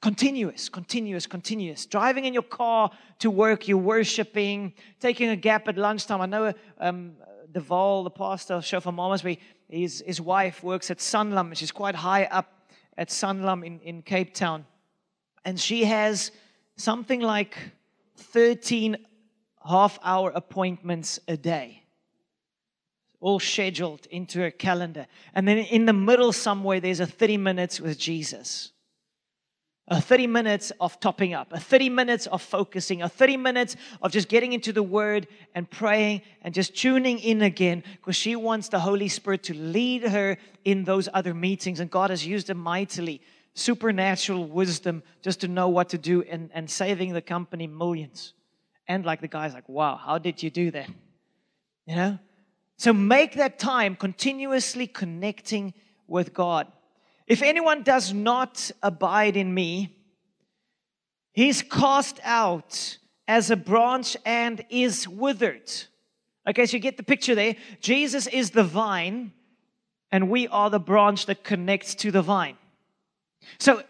Continuous, 0.00 0.68
continuous, 0.68 1.26
continuous. 1.26 1.86
Driving 1.86 2.24
in 2.24 2.34
your 2.34 2.42
car 2.42 2.90
to 3.20 3.30
work, 3.30 3.68
you're 3.68 3.78
worshiping, 3.78 4.72
taking 4.98 5.28
a 5.28 5.36
gap 5.36 5.68
at 5.68 5.76
lunchtime. 5.76 6.20
I 6.20 6.26
know 6.26 6.52
um, 6.80 7.12
Deval, 7.52 8.04
the 8.04 8.10
pastor 8.10 8.54
of 8.54 8.64
Shofar 8.64 8.92
Malmesbury, 8.92 9.38
his, 9.68 10.02
his 10.06 10.20
wife 10.20 10.62
works 10.62 10.90
at 10.90 10.98
Sanlam. 10.98 11.56
She's 11.56 11.72
quite 11.72 11.94
high 11.94 12.24
up 12.24 12.70
at 12.96 13.08
Sanlam 13.08 13.64
in, 13.64 13.80
in 13.80 14.02
Cape 14.02 14.34
Town. 14.34 14.66
And 15.44 15.58
she 15.58 15.84
has 15.84 16.30
something 16.76 17.20
like 17.20 17.56
13 18.16 18.96
half 19.64 19.98
hour 20.02 20.30
appointments 20.34 21.20
a 21.28 21.36
day, 21.36 21.82
all 23.20 23.40
scheduled 23.40 24.06
into 24.06 24.40
her 24.40 24.50
calendar. 24.50 25.06
And 25.34 25.46
then 25.46 25.58
in 25.58 25.86
the 25.86 25.92
middle, 25.92 26.32
somewhere, 26.32 26.80
there's 26.80 27.00
a 27.00 27.06
30 27.06 27.36
minutes 27.36 27.80
with 27.80 27.98
Jesus 27.98 28.72
a 29.88 30.00
30 30.00 30.28
minutes 30.28 30.72
of 30.80 30.98
topping 31.00 31.34
up, 31.34 31.52
a 31.52 31.58
30 31.58 31.88
minutes 31.88 32.26
of 32.28 32.40
focusing, 32.40 33.02
a 33.02 33.08
30 33.08 33.36
minutes 33.36 33.76
of 34.00 34.12
just 34.12 34.28
getting 34.28 34.52
into 34.52 34.72
the 34.72 34.82
Word 34.82 35.26
and 35.54 35.68
praying 35.68 36.22
and 36.42 36.54
just 36.54 36.76
tuning 36.76 37.18
in 37.18 37.42
again 37.42 37.82
because 37.96 38.14
she 38.14 38.36
wants 38.36 38.68
the 38.68 38.78
Holy 38.78 39.08
Spirit 39.08 39.42
to 39.44 39.54
lead 39.54 40.04
her 40.04 40.38
in 40.64 40.84
those 40.84 41.08
other 41.12 41.34
meetings. 41.34 41.80
And 41.80 41.90
God 41.90 42.10
has 42.10 42.24
used 42.24 42.46
them 42.46 42.58
mightily, 42.58 43.20
supernatural 43.54 44.46
wisdom 44.46 45.02
just 45.20 45.40
to 45.40 45.48
know 45.48 45.68
what 45.68 45.88
to 45.90 45.98
do 45.98 46.22
and, 46.22 46.50
and 46.54 46.70
saving 46.70 47.12
the 47.12 47.22
company 47.22 47.66
millions. 47.66 48.34
And 48.86 49.04
like 49.04 49.20
the 49.20 49.28
guy's 49.28 49.52
like, 49.52 49.68
wow, 49.68 49.96
how 49.96 50.18
did 50.18 50.42
you 50.42 50.50
do 50.50 50.70
that? 50.70 50.88
You 51.86 51.96
know? 51.96 52.18
So 52.76 52.92
make 52.92 53.34
that 53.34 53.58
time 53.58 53.96
continuously 53.96 54.86
connecting 54.86 55.74
with 56.06 56.32
God. 56.32 56.66
If 57.32 57.40
anyone 57.40 57.82
does 57.82 58.12
not 58.12 58.70
abide 58.82 59.38
in 59.38 59.54
me, 59.54 59.96
he's 61.32 61.62
cast 61.62 62.20
out 62.24 62.98
as 63.26 63.50
a 63.50 63.56
branch 63.56 64.18
and 64.26 64.62
is 64.68 65.08
withered. 65.08 65.72
Okay, 66.46 66.66
so 66.66 66.76
you 66.76 66.78
get 66.78 66.98
the 66.98 67.02
picture 67.02 67.34
there. 67.34 67.56
Jesus 67.80 68.26
is 68.26 68.50
the 68.50 68.62
vine, 68.62 69.32
and 70.10 70.28
we 70.28 70.46
are 70.48 70.68
the 70.68 70.78
branch 70.78 71.24
that 71.24 71.42
connects 71.42 71.94
to 71.94 72.10
the 72.10 72.20
vine. 72.20 72.58
So 73.58 73.82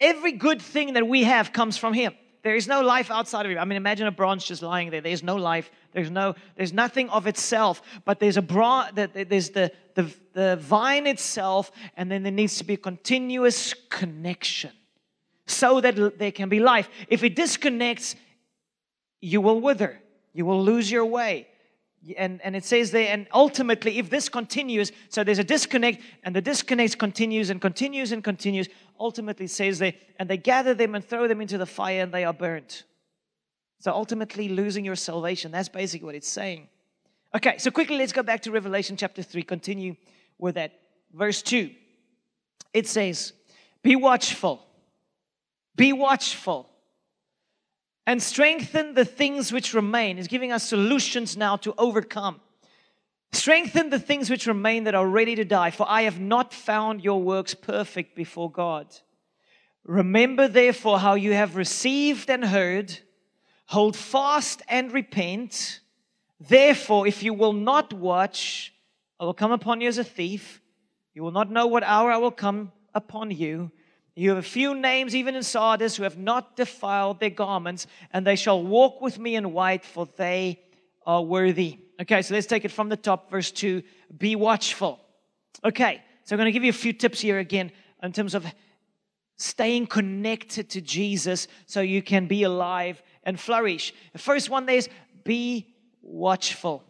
every 0.00 0.32
good 0.32 0.62
thing 0.62 0.94
that 0.94 1.06
we 1.06 1.24
have 1.24 1.52
comes 1.52 1.76
from 1.76 1.92
him. 1.92 2.14
There 2.46 2.54
is 2.54 2.68
no 2.68 2.80
life 2.80 3.10
outside 3.10 3.44
of 3.44 3.50
him. 3.50 3.58
I 3.58 3.64
mean, 3.64 3.76
imagine 3.76 4.06
a 4.06 4.12
branch 4.12 4.46
just 4.46 4.62
lying 4.62 4.90
there. 4.90 5.00
There's 5.00 5.24
no 5.24 5.34
life. 5.34 5.68
There's 5.90 6.12
no, 6.12 6.36
there's 6.54 6.72
nothing 6.72 7.08
of 7.10 7.26
itself, 7.26 7.82
but 8.04 8.20
there's 8.20 8.36
a 8.36 8.42
branch, 8.42 8.94
there's 8.94 9.50
the, 9.50 9.72
the, 9.94 10.14
the 10.32 10.54
vine 10.54 11.08
itself, 11.08 11.72
and 11.96 12.08
then 12.08 12.22
there 12.22 12.30
needs 12.30 12.56
to 12.58 12.64
be 12.64 12.74
a 12.74 12.76
continuous 12.76 13.74
connection 13.90 14.70
so 15.48 15.80
that 15.80 16.20
there 16.20 16.30
can 16.30 16.48
be 16.48 16.60
life. 16.60 16.88
If 17.08 17.24
it 17.24 17.34
disconnects, 17.34 18.14
you 19.20 19.40
will 19.40 19.60
wither. 19.60 20.00
You 20.32 20.46
will 20.46 20.62
lose 20.62 20.88
your 20.88 21.04
way. 21.04 21.48
And, 22.16 22.40
and 22.42 22.54
it 22.54 22.64
says 22.64 22.90
there, 22.90 23.08
and 23.12 23.26
ultimately, 23.32 23.98
if 23.98 24.10
this 24.10 24.28
continues, 24.28 24.92
so 25.08 25.24
there's 25.24 25.38
a 25.38 25.44
disconnect, 25.44 26.02
and 26.22 26.36
the 26.36 26.40
disconnect 26.40 26.98
continues 26.98 27.50
and 27.50 27.60
continues 27.60 28.12
and 28.12 28.22
continues, 28.22 28.68
ultimately 29.00 29.46
says 29.46 29.78
there, 29.78 29.94
and 30.18 30.28
they 30.28 30.36
gather 30.36 30.74
them 30.74 30.94
and 30.94 31.04
throw 31.04 31.26
them 31.26 31.40
into 31.40 31.58
the 31.58 31.66
fire 31.66 32.02
and 32.02 32.12
they 32.12 32.24
are 32.24 32.32
burnt. 32.32 32.84
So 33.78 33.92
ultimately, 33.92 34.48
losing 34.48 34.84
your 34.84 34.96
salvation. 34.96 35.52
That's 35.52 35.68
basically 35.68 36.06
what 36.06 36.14
it's 36.14 36.28
saying. 36.28 36.68
Okay, 37.34 37.58
so 37.58 37.70
quickly, 37.70 37.98
let's 37.98 38.12
go 38.12 38.22
back 38.22 38.42
to 38.42 38.50
Revelation 38.50 38.96
chapter 38.96 39.22
3, 39.22 39.42
continue 39.42 39.96
with 40.38 40.54
that. 40.54 40.72
Verse 41.12 41.42
2. 41.42 41.70
It 42.72 42.86
says, 42.86 43.32
Be 43.82 43.96
watchful, 43.96 44.64
be 45.74 45.92
watchful, 45.92 46.70
and 48.06 48.22
strengthen 48.22 48.94
the 48.94 49.04
things 49.04 49.52
which 49.52 49.74
remain. 49.74 50.18
Is 50.18 50.28
giving 50.28 50.52
us 50.52 50.62
solutions 50.62 51.36
now 51.36 51.56
to 51.56 51.74
overcome. 51.76 52.40
Strengthen 53.32 53.90
the 53.90 53.98
things 53.98 54.30
which 54.30 54.46
remain 54.46 54.84
that 54.84 54.94
are 54.94 55.06
ready 55.06 55.34
to 55.34 55.44
die, 55.44 55.70
for 55.70 55.86
I 55.88 56.02
have 56.02 56.20
not 56.20 56.54
found 56.54 57.02
your 57.02 57.20
works 57.20 57.54
perfect 57.54 58.14
before 58.14 58.50
God. 58.50 58.86
Remember 59.84 60.48
therefore 60.48 60.98
how 61.00 61.14
you 61.14 61.32
have 61.32 61.56
received 61.56 62.30
and 62.30 62.44
heard, 62.44 62.98
hold 63.66 63.96
fast 63.96 64.62
and 64.68 64.92
repent. 64.92 65.80
Therefore, 66.40 67.06
if 67.06 67.22
you 67.22 67.34
will 67.34 67.52
not 67.52 67.92
watch, 67.92 68.72
I 69.18 69.24
will 69.24 69.34
come 69.34 69.52
upon 69.52 69.80
you 69.80 69.88
as 69.88 69.98
a 69.98 70.04
thief. 70.04 70.60
You 71.14 71.22
will 71.22 71.30
not 71.30 71.50
know 71.50 71.66
what 71.66 71.82
hour 71.82 72.10
I 72.10 72.18
will 72.18 72.30
come 72.30 72.72
upon 72.94 73.30
you. 73.30 73.70
You 74.18 74.30
have 74.30 74.38
a 74.38 74.42
few 74.42 74.74
names, 74.74 75.14
even 75.14 75.34
in 75.34 75.42
Sardis, 75.42 75.94
who 75.94 76.02
have 76.02 76.16
not 76.16 76.56
defiled 76.56 77.20
their 77.20 77.30
garments, 77.30 77.86
and 78.14 78.26
they 78.26 78.34
shall 78.34 78.62
walk 78.62 79.02
with 79.02 79.18
me 79.18 79.36
in 79.36 79.52
white, 79.52 79.84
for 79.84 80.08
they 80.16 80.58
are 81.04 81.22
worthy. 81.22 81.78
Okay, 82.00 82.22
so 82.22 82.34
let's 82.34 82.46
take 82.46 82.64
it 82.64 82.72
from 82.72 82.88
the 82.88 82.96
top, 82.96 83.30
verse 83.30 83.50
2. 83.52 83.82
Be 84.16 84.34
watchful. 84.34 85.00
Okay, 85.62 86.02
so 86.24 86.34
I'm 86.34 86.38
going 86.38 86.46
to 86.46 86.52
give 86.52 86.64
you 86.64 86.70
a 86.70 86.72
few 86.72 86.94
tips 86.94 87.20
here 87.20 87.38
again 87.38 87.70
in 88.02 88.12
terms 88.12 88.34
of 88.34 88.46
staying 89.36 89.86
connected 89.86 90.70
to 90.70 90.80
Jesus 90.80 91.46
so 91.66 91.82
you 91.82 92.00
can 92.00 92.26
be 92.26 92.42
alive 92.42 93.02
and 93.22 93.38
flourish. 93.38 93.92
The 94.14 94.18
first 94.18 94.48
one 94.48 94.64
there 94.64 94.76
is 94.76 94.88
be 95.24 95.74
watchful. 96.00 96.84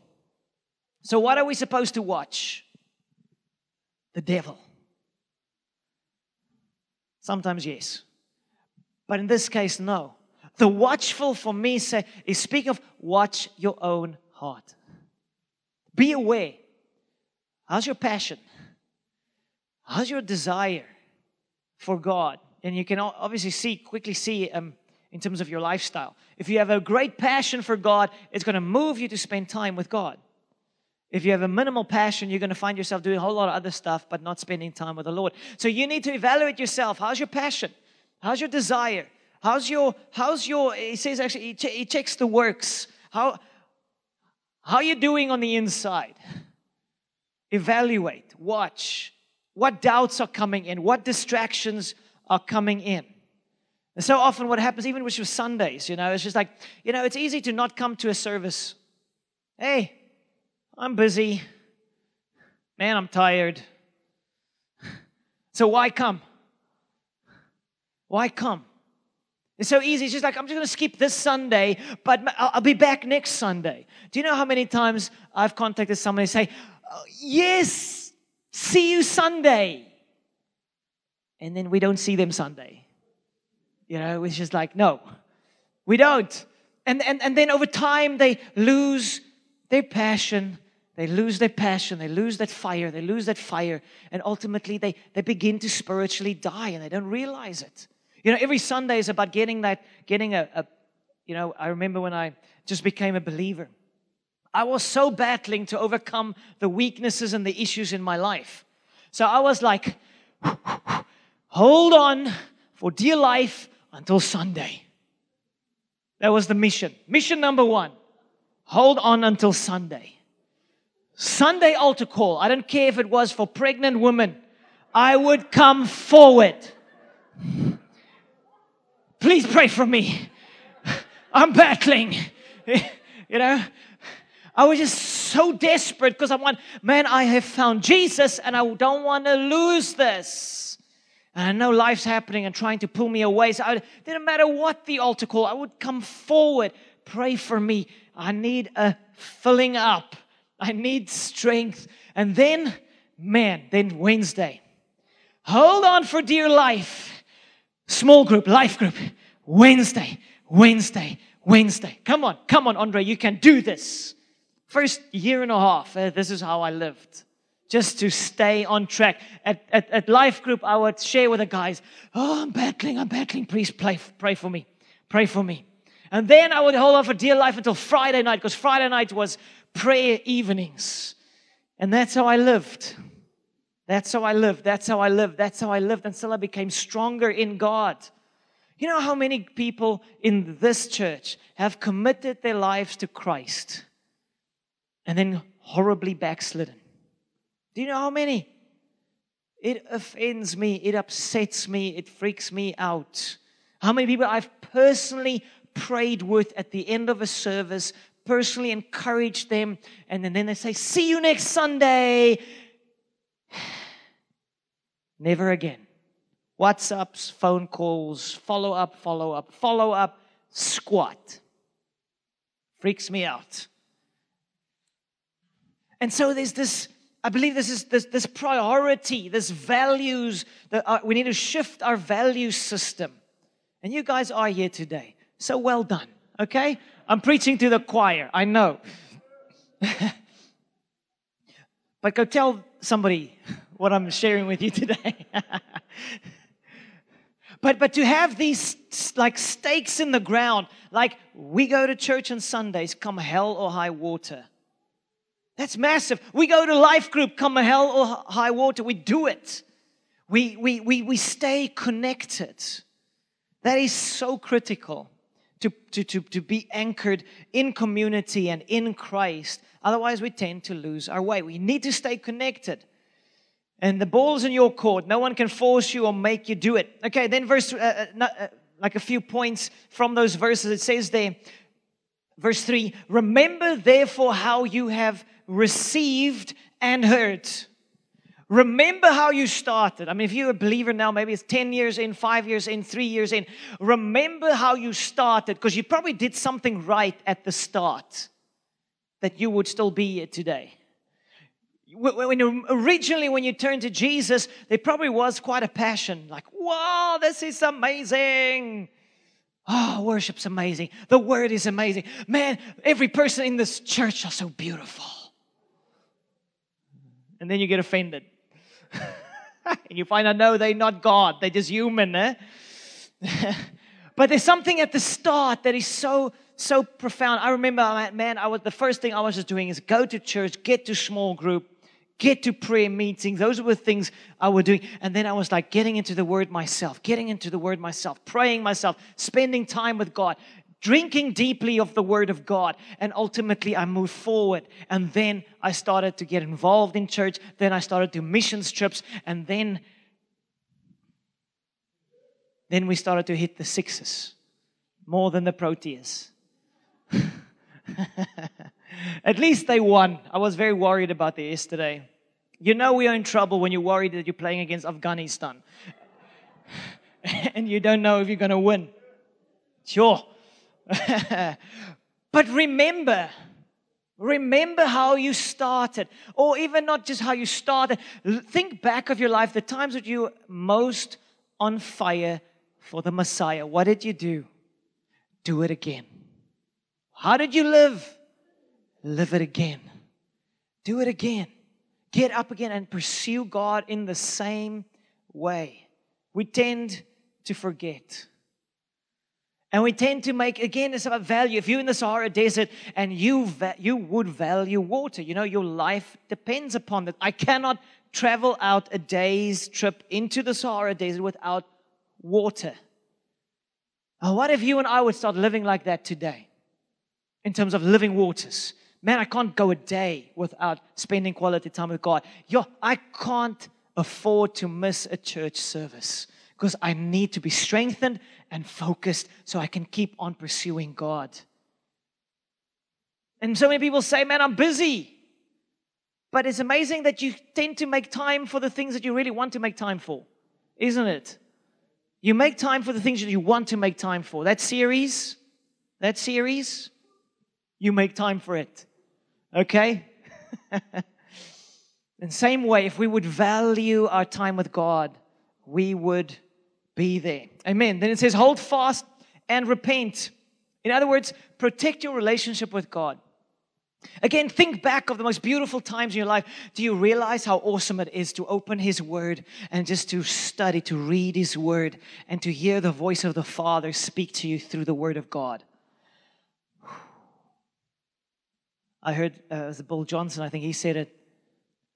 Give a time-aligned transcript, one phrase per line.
[1.02, 2.64] So, what are we supposed to watch?
[4.14, 4.58] The devil.
[7.26, 8.02] Sometimes, yes.
[9.08, 10.14] But in this case, no.
[10.58, 14.76] The watchful for me say, is speaking of watch your own heart.
[15.92, 16.52] Be aware.
[17.64, 18.38] How's your passion?
[19.82, 20.84] How's your desire
[21.78, 22.38] for God?
[22.62, 24.74] And you can obviously see, quickly see um,
[25.10, 26.14] in terms of your lifestyle.
[26.38, 29.48] If you have a great passion for God, it's going to move you to spend
[29.48, 30.16] time with God.
[31.10, 33.48] If you have a minimal passion, you're going to find yourself doing a whole lot
[33.48, 35.32] of other stuff, but not spending time with the Lord.
[35.56, 36.98] So you need to evaluate yourself.
[36.98, 37.72] How's your passion?
[38.20, 39.06] How's your desire?
[39.42, 42.88] How's your, how's your, he says actually, he, ch- he checks the works.
[43.10, 43.38] How,
[44.62, 46.14] how are you doing on the inside?
[47.52, 49.14] Evaluate, watch.
[49.54, 50.82] What doubts are coming in?
[50.82, 51.94] What distractions
[52.28, 53.04] are coming in?
[53.94, 56.50] And so often, what happens, even with your Sundays, you know, it's just like,
[56.82, 58.74] you know, it's easy to not come to a service.
[59.56, 59.92] Hey,
[60.78, 61.40] I'm busy.
[62.78, 63.62] Man, I'm tired.
[65.54, 66.20] So why come?
[68.08, 68.64] Why come?
[69.58, 70.04] It's so easy.
[70.04, 73.30] It's just like, I'm just going to skip this Sunday, but I'll be back next
[73.30, 73.86] Sunday.
[74.10, 76.48] Do you know how many times I've contacted somebody and say,
[76.92, 78.12] oh, yes,
[78.52, 79.90] see you Sunday.
[81.40, 82.84] And then we don't see them Sunday.
[83.88, 85.00] You know, it's just like, no,
[85.86, 86.44] we don't.
[86.84, 89.22] And, and, and then over time, they lose
[89.70, 90.58] their passion.
[90.96, 91.98] They lose their passion.
[91.98, 92.90] They lose that fire.
[92.90, 93.82] They lose that fire.
[94.10, 97.86] And ultimately, they, they begin to spiritually die and they don't realize it.
[98.22, 100.66] You know, every Sunday is about getting that, getting a, a
[101.26, 103.68] you know, I remember when I just became a believer.
[104.54, 108.64] I was so battling to overcome the weaknesses and the issues in my life.
[109.10, 109.96] So I was like,
[111.48, 112.32] hold on
[112.74, 114.82] for dear life until Sunday.
[116.20, 116.94] That was the mission.
[117.06, 117.92] Mission number one
[118.64, 120.15] hold on until Sunday.
[121.16, 122.36] Sunday altar call.
[122.36, 124.36] I don't care if it was for pregnant women.
[124.94, 126.56] I would come forward.
[129.18, 130.30] Please pray for me.
[131.32, 132.14] I'm battling.
[132.66, 133.62] you know,
[134.54, 138.74] I was just so desperate because I want, man, I have found Jesus and I
[138.74, 140.78] don't want to lose this.
[141.34, 143.52] And I know life's happening and trying to pull me away.
[143.52, 146.72] So it didn't matter what the altar call, I would come forward,
[147.04, 147.86] pray for me.
[148.14, 150.16] I need a filling up.
[150.58, 151.86] I need strength.
[152.14, 152.74] And then,
[153.18, 154.60] man, then Wednesday.
[155.42, 157.24] Hold on for dear life.
[157.86, 158.94] Small group, life group.
[159.44, 162.00] Wednesday, Wednesday, Wednesday.
[162.04, 164.14] Come on, come on, Andre, you can do this.
[164.66, 167.22] First year and a half, uh, this is how I lived.
[167.68, 169.20] Just to stay on track.
[169.44, 171.82] At, at, at life group, I would share with the guys,
[172.14, 173.46] Oh, I'm battling, I'm battling.
[173.46, 174.66] Please pray, pray for me.
[175.08, 175.66] Pray for me.
[176.10, 179.12] And then I would hold on for dear life until Friday night, because Friday night
[179.12, 179.38] was
[179.76, 181.14] prayer evenings.
[181.78, 182.96] And that's how I lived.
[183.86, 184.64] That's how I lived.
[184.64, 185.36] That's how I lived.
[185.36, 187.96] That's how I lived until I became stronger in God.
[188.78, 193.84] You know how many people in this church have committed their lives to Christ
[195.06, 196.74] and then horribly backslidden?
[197.74, 198.48] Do you know how many?
[199.62, 203.38] It offends me, it upsets me, it freaks me out.
[203.80, 207.92] How many people I've personally prayed with at the end of a service,
[208.26, 212.38] personally encourage them, and then they say, See you next Sunday.
[215.18, 215.86] Never again.
[216.60, 221.40] WhatsApps, phone calls, follow up, follow up, follow up, squat.
[222.78, 223.66] Freaks me out.
[226.00, 226.88] And so there's this,
[227.24, 231.82] I believe this is this, this priority, this values that are, we need to shift
[231.82, 233.12] our value system.
[233.82, 235.16] And you guys are here today.
[235.38, 236.08] So well done.
[236.40, 236.78] Okay?
[237.08, 238.30] I'm preaching to the choir.
[238.34, 238.80] I know.
[242.00, 243.38] but go tell somebody
[243.76, 245.26] what I'm sharing with you today.
[247.60, 248.76] But, but to have these
[249.16, 253.70] like stakes in the ground, like we go to church on Sundays, come hell or
[253.72, 254.44] high water.
[255.56, 256.20] That's massive.
[256.32, 258.84] We go to life group, come hell or high water.
[258.84, 259.62] We do it.
[260.28, 262.62] We, we, we, we stay connected.
[263.62, 265.10] That is so critical
[265.60, 269.60] to, to, to, to be anchored in community and in Christ.
[269.82, 271.42] Otherwise, we tend to lose our way.
[271.42, 272.84] We need to stay connected.
[273.78, 275.06] And the ball's in your court.
[275.06, 276.98] No one can force you or make you do it.
[277.04, 278.46] Okay, then verse, uh, uh, uh,
[278.80, 280.70] like a few points from those verses.
[280.70, 281.36] It says there,
[282.38, 287.48] verse 3 Remember therefore how you have received and heard.
[288.48, 290.08] Remember how you started.
[290.08, 292.84] I mean, if you're a believer now, maybe it's 10 years in, five years in,
[292.84, 293.44] three years in.
[293.80, 298.28] Remember how you started because you probably did something right at the start
[299.20, 300.76] that you would still be here today
[301.96, 306.44] when you, originally when you turned to Jesus, there probably was quite a passion, like,
[306.52, 308.88] wow, this is amazing.
[309.66, 310.90] Oh, worship's amazing.
[311.08, 312.04] The word is amazing.
[312.28, 315.04] Man, every person in this church are so beautiful.
[317.40, 318.24] And then you get offended.
[318.92, 321.36] And you find out, no, they're not God.
[321.40, 322.14] They're just human.
[322.14, 322.34] Eh?
[324.16, 327.40] but there's something at the start that is so, so profound.
[327.40, 330.18] I remember, man, I was, the first thing I was just doing is go to
[330.18, 331.68] church, get to small group,
[332.18, 333.38] get to prayer meetings.
[333.38, 334.80] Those were things I was doing.
[335.00, 338.24] And then I was like getting into the word myself, getting into the word myself,
[338.24, 340.36] praying myself, spending time with God,
[340.86, 342.76] drinking deeply of the word of God.
[343.00, 344.68] And ultimately I moved forward.
[344.88, 347.38] And then I started to get involved in church.
[347.58, 349.02] Then I started to missions trips.
[349.26, 349.80] And then,
[352.70, 354.34] then we started to hit the sixes
[355.06, 356.30] more than the Proteas.
[359.24, 360.20] At least they won.
[360.30, 362.08] I was very worried about that yesterday.
[362.60, 365.64] You know we are in trouble when you're worried that you're playing against Afghanistan.
[367.54, 368.88] and you don't know if you're going to win.
[369.84, 370.24] Sure.
[372.32, 373.30] but remember,
[374.18, 377.98] Remember how you started, or even not just how you started.
[378.48, 381.18] Think back of your life, the times that you were most
[381.60, 382.40] on fire
[382.78, 383.66] for the Messiah.
[383.66, 384.46] What did you do?
[385.44, 386.06] Do it again.
[387.12, 388.16] How did you live?
[389.02, 389.80] Live it again.
[390.82, 391.48] Do it again.
[392.10, 394.86] Get up again and pursue God in the same
[395.34, 395.88] way.
[396.32, 397.02] We tend
[397.44, 398.26] to forget.
[399.72, 401.58] And we tend to make, again, it's about value.
[401.58, 405.64] If you're in the Sahara Desert and you, you would value water, you know, your
[405.64, 407.16] life depends upon that.
[407.20, 411.64] I cannot travel out a day's trip into the Sahara Desert without
[412.22, 412.74] water.
[414.22, 416.48] Oh, what if you and I would start living like that today
[417.44, 418.72] in terms of living waters?
[419.02, 422.22] Man, I can't go a day without spending quality time with God.
[422.48, 426.26] Yo, I can't afford to miss a church service
[426.56, 431.30] because I need to be strengthened and focused so I can keep on pursuing God.
[433.40, 435.12] And so many people say, Man, I'm busy.
[436.32, 439.30] But it's amazing that you tend to make time for the things that you really
[439.30, 440.24] want to make time for,
[440.76, 441.38] isn't it?
[442.20, 444.44] You make time for the things that you want to make time for.
[444.44, 445.36] That series,
[446.00, 446.90] that series,
[447.78, 448.84] you make time for it.
[449.54, 450.04] Okay?
[450.72, 455.16] In the same way, if we would value our time with God,
[455.66, 456.36] we would
[456.96, 457.44] be there.
[457.68, 458.00] Amen.
[458.00, 459.04] Then it says, hold fast
[459.48, 460.30] and repent.
[460.82, 463.18] In other words, protect your relationship with God.
[464.22, 466.44] Again, think back of the most beautiful times in your life.
[466.74, 470.80] Do you realize how awesome it is to open His Word and just to study,
[470.82, 474.58] to read His Word, and to hear the voice of the Father speak to you
[474.58, 475.64] through the Word of God?
[479.02, 481.14] I heard uh, Bill Johnson, I think he said it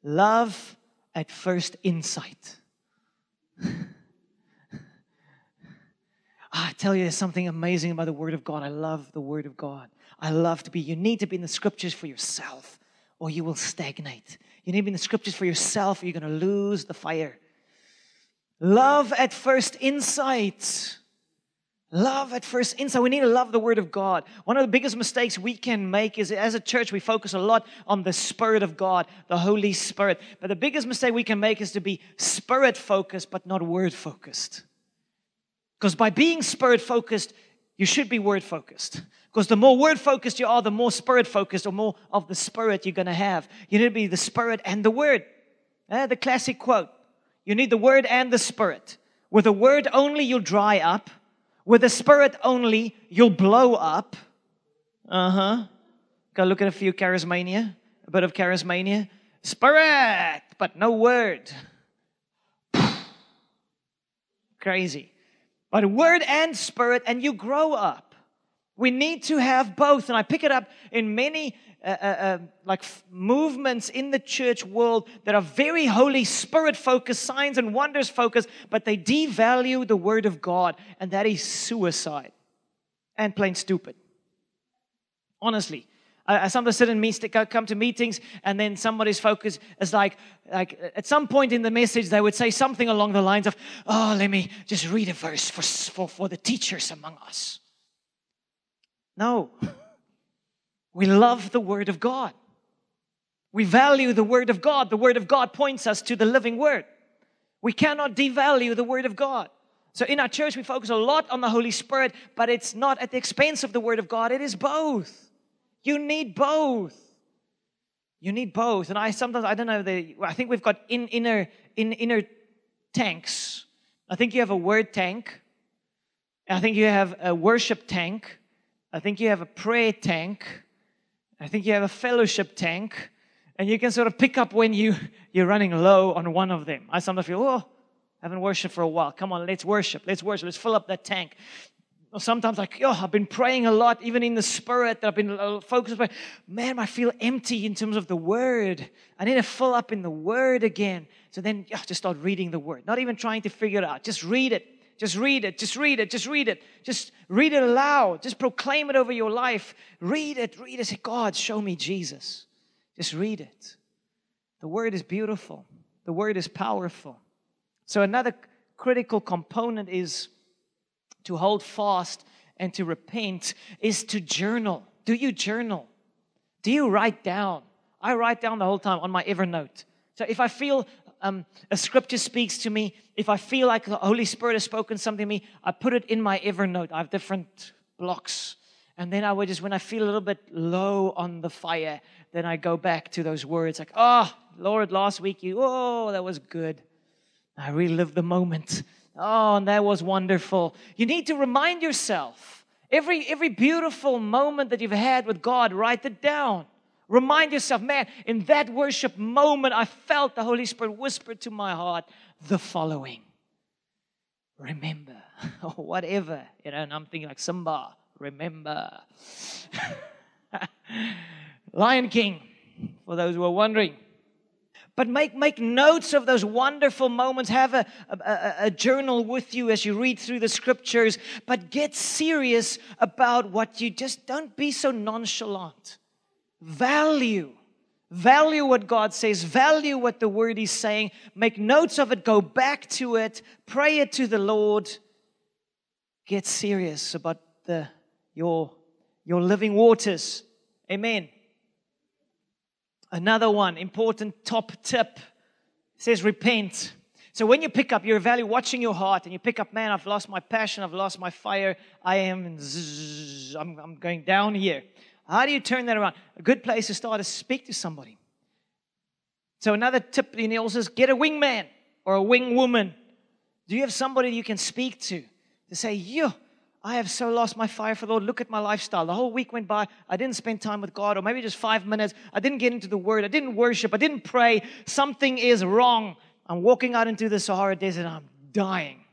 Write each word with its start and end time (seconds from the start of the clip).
love 0.02 0.76
at 1.14 1.30
first 1.30 1.76
insight. 1.82 2.56
Ah, 6.52 6.70
I 6.70 6.72
tell 6.72 6.96
you, 6.96 7.04
there's 7.04 7.16
something 7.16 7.46
amazing 7.46 7.92
about 7.92 8.06
the 8.06 8.12
Word 8.12 8.34
of 8.34 8.42
God. 8.42 8.62
I 8.62 8.68
love 8.68 9.12
the 9.12 9.20
Word 9.20 9.46
of 9.46 9.56
God. 9.56 9.88
I 10.18 10.30
love 10.30 10.62
to 10.64 10.70
be. 10.70 10.80
You 10.80 10.96
need 10.96 11.20
to 11.20 11.26
be 11.26 11.36
in 11.36 11.42
the 11.42 11.48
Scriptures 11.48 11.94
for 11.94 12.06
yourself, 12.06 12.78
or 13.18 13.30
you 13.30 13.44
will 13.44 13.54
stagnate. 13.54 14.38
You 14.64 14.72
need 14.72 14.80
to 14.80 14.84
be 14.84 14.88
in 14.90 14.94
the 14.94 14.98
Scriptures 14.98 15.34
for 15.34 15.44
yourself, 15.44 16.02
or 16.02 16.06
you're 16.06 16.20
going 16.20 16.40
to 16.40 16.46
lose 16.46 16.84
the 16.84 16.94
fire. 16.94 17.38
Love 18.58 19.12
at 19.16 19.32
first 19.32 19.76
insight. 19.80 20.98
Love 21.92 22.32
at 22.32 22.44
first 22.44 22.78
insight. 22.78 23.02
We 23.02 23.08
need 23.08 23.20
to 23.20 23.26
love 23.26 23.52
the 23.52 23.58
Word 23.58 23.78
of 23.78 23.90
God. 23.90 24.24
One 24.44 24.56
of 24.56 24.62
the 24.62 24.68
biggest 24.68 24.96
mistakes 24.96 25.38
we 25.38 25.56
can 25.56 25.90
make 25.90 26.18
is 26.18 26.30
as 26.30 26.54
a 26.54 26.60
church, 26.60 26.92
we 26.92 27.00
focus 27.00 27.32
a 27.32 27.38
lot 27.38 27.66
on 27.86 28.02
the 28.02 28.12
Spirit 28.12 28.62
of 28.62 28.76
God, 28.76 29.06
the 29.28 29.38
Holy 29.38 29.72
Spirit. 29.72 30.20
But 30.40 30.48
the 30.48 30.56
biggest 30.56 30.86
mistake 30.86 31.14
we 31.14 31.24
can 31.24 31.40
make 31.40 31.60
is 31.60 31.72
to 31.72 31.80
be 31.80 32.00
Spirit 32.16 32.76
focused, 32.76 33.30
but 33.30 33.46
not 33.46 33.62
Word 33.62 33.94
focused. 33.94 34.62
Because 35.80 35.94
by 35.94 36.10
being 36.10 36.42
spirit 36.42 36.82
focused, 36.82 37.32
you 37.78 37.86
should 37.86 38.10
be 38.10 38.18
word 38.18 38.44
focused. 38.44 39.00
Because 39.32 39.46
the 39.46 39.56
more 39.56 39.78
word 39.78 39.98
focused 39.98 40.38
you 40.38 40.46
are, 40.46 40.60
the 40.60 40.70
more 40.70 40.92
spirit 40.92 41.26
focused 41.26 41.66
or 41.66 41.72
more 41.72 41.94
of 42.12 42.28
the 42.28 42.34
spirit 42.34 42.84
you're 42.84 42.92
going 42.92 43.06
to 43.06 43.14
have. 43.14 43.48
You 43.70 43.78
need 43.78 43.86
to 43.86 43.90
be 43.90 44.06
the 44.06 44.16
spirit 44.18 44.60
and 44.66 44.84
the 44.84 44.90
word. 44.90 45.24
Eh, 45.88 46.06
the 46.06 46.16
classic 46.16 46.58
quote. 46.58 46.90
You 47.46 47.54
need 47.54 47.70
the 47.70 47.78
word 47.78 48.04
and 48.04 48.30
the 48.30 48.38
spirit. 48.38 48.98
With 49.30 49.44
the 49.44 49.52
word 49.52 49.88
only, 49.90 50.22
you'll 50.22 50.40
dry 50.40 50.80
up. 50.80 51.08
With 51.64 51.80
the 51.80 51.88
spirit 51.88 52.36
only, 52.44 52.94
you'll 53.08 53.30
blow 53.30 53.74
up. 53.74 54.16
Uh 55.08 55.30
huh. 55.30 55.64
Go 56.34 56.44
look 56.44 56.60
at 56.60 56.68
a 56.68 56.72
few 56.72 56.92
charismania, 56.92 57.74
a 58.06 58.10
bit 58.10 58.22
of 58.22 58.34
charismania. 58.34 59.08
Spirit, 59.42 60.42
but 60.58 60.76
no 60.76 60.90
word. 60.90 61.50
Crazy 64.60 65.12
but 65.70 65.86
word 65.86 66.22
and 66.26 66.56
spirit, 66.56 67.02
and 67.06 67.22
you 67.22 67.32
grow 67.32 67.72
up. 67.72 68.14
We 68.76 68.90
need 68.90 69.24
to 69.24 69.36
have 69.36 69.76
both. 69.76 70.08
And 70.08 70.16
I 70.16 70.22
pick 70.22 70.42
it 70.42 70.50
up 70.50 70.68
in 70.90 71.14
many 71.14 71.54
uh, 71.82 71.88
uh, 71.88 72.04
uh, 72.04 72.38
like 72.64 72.82
f- 72.82 73.02
movements 73.10 73.88
in 73.88 74.10
the 74.10 74.18
church 74.18 74.64
world 74.64 75.08
that 75.24 75.34
are 75.34 75.42
very 75.42 75.86
Holy 75.86 76.24
Spirit 76.24 76.76
focused, 76.76 77.22
signs 77.22 77.56
and 77.56 77.72
wonders 77.72 78.08
focused, 78.08 78.48
but 78.68 78.84
they 78.84 78.96
devalue 78.96 79.86
the 79.86 79.96
Word 79.96 80.26
of 80.26 80.42
God, 80.42 80.76
and 80.98 81.10
that 81.12 81.26
is 81.26 81.42
suicide 81.42 82.32
and 83.16 83.34
plain 83.34 83.54
stupid. 83.54 83.96
Honestly, 85.40 85.86
I, 86.26 86.48
sometimes 86.48 86.76
sit 86.76 86.88
in 86.88 87.02
come 87.46 87.66
to 87.66 87.74
meetings, 87.74 88.20
and 88.44 88.58
then 88.58 88.76
somebody's 88.76 89.18
focus 89.18 89.58
is 89.80 89.92
like, 89.92 90.16
like 90.52 90.78
at 90.94 91.06
some 91.06 91.26
point 91.26 91.52
in 91.52 91.62
the 91.62 91.70
message, 91.70 92.08
they 92.08 92.20
would 92.20 92.34
say 92.34 92.50
something 92.50 92.88
along 92.88 93.12
the 93.12 93.22
lines 93.22 93.46
of, 93.46 93.56
"Oh, 93.86 94.14
let 94.16 94.30
me 94.30 94.50
just 94.66 94.90
read 94.90 95.08
a 95.08 95.12
verse 95.12 95.50
for 95.50 95.62
for, 95.62 96.08
for 96.08 96.28
the 96.28 96.36
teachers 96.36 96.90
among 96.90 97.16
us." 97.26 97.60
No, 99.16 99.50
we 100.94 101.06
love 101.06 101.50
the 101.50 101.60
Word 101.60 101.88
of 101.88 101.98
God. 101.98 102.32
We 103.52 103.64
value 103.64 104.12
the 104.12 104.24
Word 104.24 104.50
of 104.50 104.60
God. 104.60 104.90
The 104.90 104.96
Word 104.96 105.16
of 105.16 105.26
God 105.26 105.52
points 105.52 105.86
us 105.86 106.02
to 106.02 106.16
the 106.16 106.26
living 106.26 106.56
Word. 106.56 106.84
We 107.62 107.72
cannot 107.72 108.14
devalue 108.14 108.76
the 108.76 108.84
Word 108.84 109.06
of 109.06 109.16
God. 109.16 109.48
So 109.92 110.06
in 110.06 110.20
our 110.20 110.28
church, 110.28 110.56
we 110.56 110.62
focus 110.62 110.90
a 110.90 110.94
lot 110.94 111.28
on 111.30 111.40
the 111.40 111.50
Holy 111.50 111.72
Spirit, 111.72 112.14
but 112.36 112.48
it's 112.48 112.74
not 112.74 112.98
at 113.00 113.10
the 113.10 113.16
expense 113.16 113.64
of 113.64 113.72
the 113.72 113.80
Word 113.80 113.98
of 113.98 114.08
God. 114.08 114.30
It 114.30 114.40
is 114.40 114.54
both. 114.54 115.29
You 115.82 115.98
need 115.98 116.34
both. 116.34 116.96
You 118.20 118.32
need 118.32 118.52
both. 118.52 118.90
And 118.90 118.98
I 118.98 119.10
sometimes, 119.12 119.44
I 119.44 119.54
don't 119.54 119.66
know, 119.66 119.82
the, 119.82 120.16
I 120.22 120.34
think 120.34 120.50
we've 120.50 120.62
got 120.62 120.80
in, 120.88 121.08
inner, 121.08 121.48
in, 121.76 121.92
inner 121.92 122.22
tanks. 122.92 123.64
I 124.08 124.16
think 124.16 124.34
you 124.34 124.40
have 124.40 124.50
a 124.50 124.56
word 124.56 124.92
tank. 124.92 125.40
I 126.48 126.60
think 126.60 126.76
you 126.76 126.84
have 126.84 127.14
a 127.22 127.34
worship 127.34 127.86
tank. 127.86 128.38
I 128.92 129.00
think 129.00 129.20
you 129.20 129.28
have 129.28 129.40
a 129.40 129.46
prayer 129.46 129.92
tank. 129.92 130.44
I 131.40 131.48
think 131.48 131.64
you 131.64 131.72
have 131.72 131.84
a 131.84 131.88
fellowship 131.88 132.56
tank. 132.56 133.10
And 133.56 133.68
you 133.68 133.78
can 133.78 133.90
sort 133.90 134.06
of 134.06 134.18
pick 134.18 134.36
up 134.36 134.52
when 134.52 134.74
you, 134.74 134.94
you're 135.32 135.46
running 135.46 135.70
low 135.70 136.12
on 136.12 136.32
one 136.32 136.50
of 136.50 136.66
them. 136.66 136.88
I 136.90 136.98
sometimes 136.98 137.26
feel, 137.26 137.42
oh, 137.42 137.64
I 138.22 138.26
haven't 138.26 138.40
worshiped 138.40 138.74
for 138.74 138.82
a 138.82 138.88
while. 138.88 139.12
Come 139.12 139.32
on, 139.32 139.46
let's 139.46 139.64
worship. 139.64 140.02
Let's 140.06 140.22
worship. 140.22 140.44
Let's 140.44 140.56
fill 140.56 140.74
up 140.74 140.88
that 140.88 141.04
tank 141.04 141.36
sometimes 142.18 142.58
like, 142.58 142.80
oh, 142.82 142.98
I've 143.02 143.12
been 143.12 143.26
praying 143.26 143.66
a 143.66 143.72
lot, 143.72 144.02
even 144.02 144.22
in 144.22 144.34
the 144.34 144.42
spirit, 144.42 145.00
that 145.00 145.08
I've 145.08 145.14
been 145.14 145.30
uh, 145.30 145.60
focused, 145.60 145.96
but 145.96 146.10
man, 146.48 146.78
I 146.78 146.86
feel 146.86 147.12
empty 147.20 147.66
in 147.66 147.74
terms 147.74 147.96
of 147.96 148.08
the 148.08 148.16
word. 148.16 148.88
I 149.18 149.24
need 149.24 149.34
to 149.34 149.42
fill 149.42 149.74
up 149.74 149.92
in 149.92 150.02
the 150.02 150.10
word 150.10 150.64
again. 150.64 151.06
So 151.30 151.40
then 151.40 151.66
oh, 151.72 151.80
just 151.86 151.98
start 151.98 152.16
reading 152.20 152.50
the 152.50 152.58
word, 152.58 152.84
not 152.86 152.98
even 152.98 153.14
trying 153.14 153.42
to 153.42 153.48
figure 153.48 153.78
it 153.78 153.84
out. 153.84 154.02
Just 154.02 154.24
read 154.24 154.52
it. 154.52 154.66
Just 154.98 155.16
read 155.16 155.44
it. 155.44 155.56
Just 155.56 155.76
read 155.76 156.00
it. 156.00 156.10
Just 156.10 156.26
read 156.26 156.48
it. 156.48 156.62
Just 156.82 157.12
read 157.28 157.52
it 157.52 157.62
aloud. 157.62 158.22
Just 158.22 158.38
proclaim 158.38 158.90
it 158.90 158.96
over 158.96 159.12
your 159.12 159.30
life. 159.30 159.74
Read 160.00 160.36
it. 160.36 160.58
Read 160.58 160.80
it. 160.80 160.86
Say, 160.88 160.98
God, 161.02 161.34
show 161.36 161.60
me 161.60 161.76
Jesus. 161.76 162.46
Just 162.98 163.14
read 163.14 163.40
it. 163.40 163.76
The 164.60 164.68
word 164.68 164.92
is 164.92 165.02
beautiful. 165.02 165.64
The 166.04 166.12
word 166.12 166.36
is 166.36 166.48
powerful. 166.48 167.18
So 167.86 168.02
another 168.02 168.34
critical 168.76 169.20
component 169.20 169.88
is 169.88 170.28
to 171.24 171.36
hold 171.36 171.62
fast 171.62 172.24
and 172.56 172.72
to 172.74 172.84
repent 172.84 173.54
is 173.80 174.04
to 174.04 174.20
journal. 174.20 174.86
Do 175.04 175.14
you 175.14 175.32
journal? 175.32 175.88
Do 176.62 176.70
you 176.70 176.88
write 176.88 177.24
down? 177.24 177.62
I 178.00 178.14
write 178.14 178.40
down 178.40 178.58
the 178.58 178.64
whole 178.64 178.78
time 178.78 179.00
on 179.00 179.10
my 179.10 179.22
Evernote. 179.24 179.84
So 180.14 180.24
if 180.28 180.40
I 180.40 180.48
feel 180.48 180.86
um, 181.22 181.44
a 181.70 181.76
scripture 181.76 182.18
speaks 182.18 182.58
to 182.58 182.70
me, 182.70 182.94
if 183.16 183.28
I 183.28 183.36
feel 183.36 183.66
like 183.66 183.84
the 183.84 183.96
Holy 183.96 184.24
Spirit 184.24 184.54
has 184.54 184.64
spoken 184.64 184.98
something 184.98 185.24
to 185.24 185.28
me, 185.28 185.44
I 185.64 185.72
put 185.72 185.92
it 185.92 186.04
in 186.06 186.20
my 186.20 186.38
Evernote. 186.40 186.92
I 186.92 186.98
have 186.98 187.10
different 187.10 187.72
blocks. 187.98 188.56
And 188.96 189.12
then 189.12 189.24
I 189.24 189.32
would 189.32 189.48
just, 189.48 189.62
when 189.62 189.72
I 189.72 189.78
feel 189.78 190.02
a 190.02 190.06
little 190.06 190.20
bit 190.20 190.38
low 190.50 191.12
on 191.16 191.40
the 191.40 191.50
fire, 191.50 192.00
then 192.32 192.44
I 192.44 192.56
go 192.56 192.76
back 192.76 193.10
to 193.12 193.22
those 193.22 193.46
words 193.46 193.78
like, 193.78 193.92
oh, 193.94 194.32
Lord, 194.58 194.92
last 194.92 195.20
week 195.20 195.42
you, 195.42 195.58
oh, 195.60 196.12
that 196.12 196.22
was 196.22 196.38
good. 196.38 196.82
I 197.56 197.70
relive 197.70 198.14
the 198.14 198.22
moment. 198.22 198.82
Oh, 199.16 199.56
and 199.56 199.68
that 199.68 199.84
was 199.84 200.02
wonderful. 200.02 200.74
You 200.96 201.06
need 201.06 201.26
to 201.26 201.34
remind 201.34 201.82
yourself 201.82 202.64
every, 202.90 203.26
every 203.26 203.48
beautiful 203.48 204.18
moment 204.18 204.70
that 204.70 204.80
you've 204.80 204.90
had 204.92 205.26
with 205.26 205.42
God, 205.42 205.72
write 205.72 206.04
it 206.04 206.20
down. 206.22 206.66
Remind 207.08 207.52
yourself, 207.52 207.82
man, 207.82 208.06
in 208.24 208.44
that 208.44 208.70
worship 208.70 209.18
moment, 209.18 209.74
I 209.74 209.84
felt 209.84 210.36
the 210.36 210.44
Holy 210.44 210.64
Spirit 210.64 210.92
whisper 210.92 211.34
to 211.34 211.50
my 211.50 211.74
heart 211.74 212.04
the 212.46 212.58
following 212.58 213.22
Remember, 214.58 215.16
or 215.62 215.70
whatever. 215.70 216.46
You 216.64 216.70
know, 216.70 216.76
and 216.78 216.92
I'm 216.92 217.06
thinking 217.06 217.28
like 217.28 217.40
Simba, 217.40 217.96
remember. 218.18 218.90
Lion 221.72 222.08
King, 222.10 222.42
for 223.06 223.16
those 223.16 223.34
who 223.34 223.42
are 223.42 223.50
wondering. 223.50 223.96
But 225.00 225.08
make, 225.08 225.34
make 225.34 225.58
notes 225.58 226.12
of 226.12 226.26
those 226.26 226.44
wonderful 226.44 227.08
moments. 227.08 227.48
Have 227.48 227.72
a, 227.72 227.86
a, 228.10 228.54
a, 228.66 228.70
journal 228.70 229.24
with 229.24 229.54
you 229.54 229.70
as 229.70 229.82
you 229.82 229.98
read 229.98 230.18
through 230.18 230.40
the 230.40 230.48
scriptures. 230.50 231.16
But 231.46 231.70
get 231.70 231.94
serious 231.94 232.78
about 232.98 233.50
what 233.50 233.80
you 233.80 233.88
just 233.88 234.26
don't 234.26 234.54
be 234.56 234.70
so 234.70 234.90
nonchalant. 234.90 235.96
Value. 236.60 237.52
Value 238.10 238.66
what 238.66 238.86
God 238.86 239.14
says. 239.14 239.42
Value 239.42 239.96
what 239.96 240.20
the 240.20 240.28
word 240.28 240.58
is 240.58 240.70
saying. 240.70 241.12
Make 241.34 241.56
notes 241.56 241.98
of 241.98 242.12
it. 242.12 242.22
Go 242.22 242.42
back 242.42 242.86
to 242.90 243.16
it. 243.16 243.40
Pray 243.64 244.00
it 244.00 244.12
to 244.12 244.26
the 244.26 244.38
Lord. 244.38 244.90
Get 246.26 246.44
serious 246.44 247.14
about 247.14 247.40
the, 247.64 247.88
your, 248.34 248.70
your 249.24 249.40
living 249.40 249.72
waters. 249.72 250.42
Amen. 250.92 251.30
Another 253.12 253.50
one, 253.50 253.76
important 253.76 254.44
top 254.44 254.72
tip 254.82 255.18
says 255.96 256.22
repent. 256.22 256.94
So 257.32 257.46
when 257.46 257.62
you 257.62 257.68
pick 257.68 257.92
up, 257.92 258.04
you're 258.04 258.20
value 258.20 258.46
watching 258.46 258.80
your 258.80 258.94
heart 258.94 259.24
and 259.24 259.32
you 259.32 259.38
pick 259.38 259.58
up, 259.60 259.72
man, 259.72 259.90
I've 259.90 260.06
lost 260.06 260.28
my 260.28 260.40
passion, 260.40 260.84
I've 260.84 260.94
lost 260.94 261.18
my 261.18 261.30
fire, 261.30 261.76
I 262.04 262.16
am, 262.16 262.58
zzz, 262.58 263.54
I'm, 263.54 263.78
I'm 263.78 263.94
going 263.96 264.22
down 264.22 264.54
here. 264.54 264.82
How 265.28 265.46
do 265.46 265.52
you 265.52 265.60
turn 265.60 265.86
that 265.86 265.96
around? 265.96 266.14
A 266.36 266.42
good 266.42 266.62
place 266.62 266.88
to 266.88 266.94
start 266.94 267.20
is 267.20 267.28
speak 267.28 267.66
to 267.66 267.74
somebody. 267.74 268.18
So 269.60 269.74
another 269.74 270.00
tip 270.00 270.36
in 270.36 270.56
also 270.58 270.78
is 270.78 270.88
get 270.88 271.10
a 271.10 271.16
wingman 271.16 271.66
or 272.04 272.14
a 272.14 272.22
wing 272.22 272.56
woman. 272.56 272.94
Do 273.68 273.76
you 273.76 273.82
have 273.82 273.92
somebody 273.92 274.30
you 274.30 274.42
can 274.42 274.56
speak 274.56 275.00
to 275.02 275.22
to 275.68 275.76
say, 275.76 275.94
yo, 275.94 276.32
I 276.82 276.96
have 276.96 277.10
so 277.10 277.28
lost 277.28 277.56
my 277.56 277.66
fire 277.66 277.94
for 277.94 278.06
the 278.06 278.12
Lord. 278.12 278.22
Look 278.22 278.40
at 278.40 278.48
my 278.48 278.58
lifestyle. 278.58 279.04
The 279.04 279.14
whole 279.14 279.32
week 279.32 279.52
went 279.52 279.68
by. 279.68 279.86
I 280.08 280.16
didn't 280.16 280.36
spend 280.36 280.62
time 280.62 280.80
with 280.80 280.94
God, 280.94 281.18
or 281.18 281.22
maybe 281.22 281.42
just 281.42 281.56
five 281.56 281.86
minutes. 281.86 282.14
I 282.32 282.40
didn't 282.40 282.58
get 282.58 282.72
into 282.72 282.88
the 282.88 282.96
Word. 282.96 283.24
I 283.24 283.28
didn't 283.28 283.54
worship. 283.54 283.92
I 283.92 283.98
didn't 283.98 284.24
pray. 284.24 284.62
Something 284.86 285.36
is 285.36 285.62
wrong. 285.62 286.16
I'm 286.46 286.62
walking 286.62 286.94
out 286.94 287.06
into 287.06 287.28
the 287.28 287.38
Sahara 287.38 287.76
Desert 287.76 288.06
I'm 288.06 288.28
dying. 288.52 289.04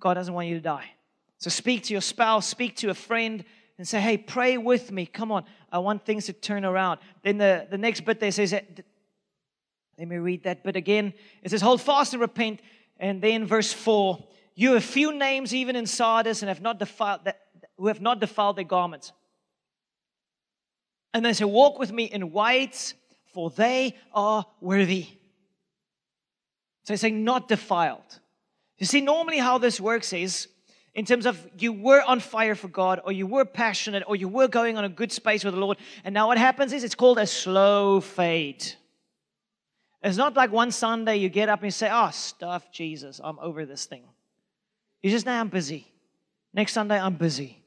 God 0.00 0.14
doesn't 0.14 0.32
want 0.32 0.48
you 0.48 0.54
to 0.54 0.60
die. 0.60 0.90
So 1.38 1.50
speak 1.50 1.84
to 1.84 1.94
your 1.94 2.00
spouse, 2.00 2.46
speak 2.46 2.76
to 2.76 2.90
a 2.90 2.94
friend, 2.94 3.44
and 3.76 3.86
say, 3.86 4.00
hey, 4.00 4.16
pray 4.16 4.56
with 4.56 4.90
me. 4.90 5.06
Come 5.06 5.30
on. 5.30 5.44
I 5.70 5.78
want 5.80 6.04
things 6.06 6.26
to 6.26 6.32
turn 6.32 6.64
around. 6.64 7.00
Then 7.22 7.38
the, 7.38 7.66
the 7.70 7.78
next 7.78 8.04
bit 8.04 8.20
there 8.20 8.30
says, 8.30 8.52
let 8.52 10.08
me 10.08 10.16
read 10.16 10.44
that 10.44 10.64
bit 10.64 10.76
again. 10.76 11.12
It 11.42 11.50
says, 11.50 11.60
hold 11.60 11.80
fast 11.80 12.14
and 12.14 12.20
repent. 12.20 12.60
And 12.98 13.20
then 13.20 13.46
verse 13.46 13.72
4 13.72 14.18
you 14.54 14.72
have 14.74 14.84
few 14.84 15.12
names 15.12 15.54
even 15.54 15.76
in 15.76 15.86
Sardis 15.86 16.42
and 16.42 16.48
have 16.48 16.60
not 16.60 16.78
defiled 16.78 17.20
who 17.76 17.88
have 17.88 18.00
not 18.00 18.20
defiled 18.20 18.56
their 18.56 18.64
garments. 18.64 19.12
And 21.14 21.24
they 21.24 21.32
say, 21.32 21.44
Walk 21.44 21.78
with 21.78 21.92
me 21.92 22.04
in 22.04 22.32
white, 22.32 22.94
for 23.32 23.50
they 23.50 23.96
are 24.12 24.46
worthy. 24.60 25.06
So 26.84 26.92
he's 26.92 27.00
saying, 27.00 27.24
Not 27.24 27.48
defiled. 27.48 28.20
You 28.78 28.86
see, 28.86 29.00
normally 29.00 29.38
how 29.38 29.58
this 29.58 29.80
works 29.80 30.12
is 30.12 30.48
in 30.94 31.04
terms 31.04 31.24
of 31.26 31.44
you 31.58 31.72
were 31.72 32.02
on 32.02 32.20
fire 32.20 32.54
for 32.54 32.68
God, 32.68 33.00
or 33.04 33.12
you 33.12 33.26
were 33.26 33.44
passionate, 33.44 34.02
or 34.06 34.16
you 34.16 34.28
were 34.28 34.48
going 34.48 34.76
on 34.76 34.84
a 34.84 34.88
good 34.88 35.10
space 35.10 35.44
with 35.44 35.54
the 35.54 35.60
Lord. 35.60 35.78
And 36.04 36.12
now 36.12 36.26
what 36.28 36.38
happens 36.38 36.72
is 36.72 36.84
it's 36.84 36.94
called 36.94 37.18
a 37.18 37.26
slow 37.26 38.00
fade. 38.00 38.64
It's 40.02 40.16
not 40.16 40.34
like 40.34 40.50
one 40.50 40.72
Sunday 40.72 41.16
you 41.16 41.28
get 41.28 41.48
up 41.48 41.60
and 41.60 41.66
you 41.66 41.70
say, 41.70 41.88
Oh, 41.90 42.10
stuff 42.10 42.70
Jesus, 42.72 43.20
I'm 43.22 43.38
over 43.38 43.64
this 43.64 43.86
thing. 43.86 44.02
You 45.02 45.10
just 45.10 45.26
now 45.26 45.40
I'm 45.40 45.48
busy. 45.48 45.86
Next 46.54 46.72
Sunday 46.72 46.98
I'm 46.98 47.14
busy. 47.14 47.58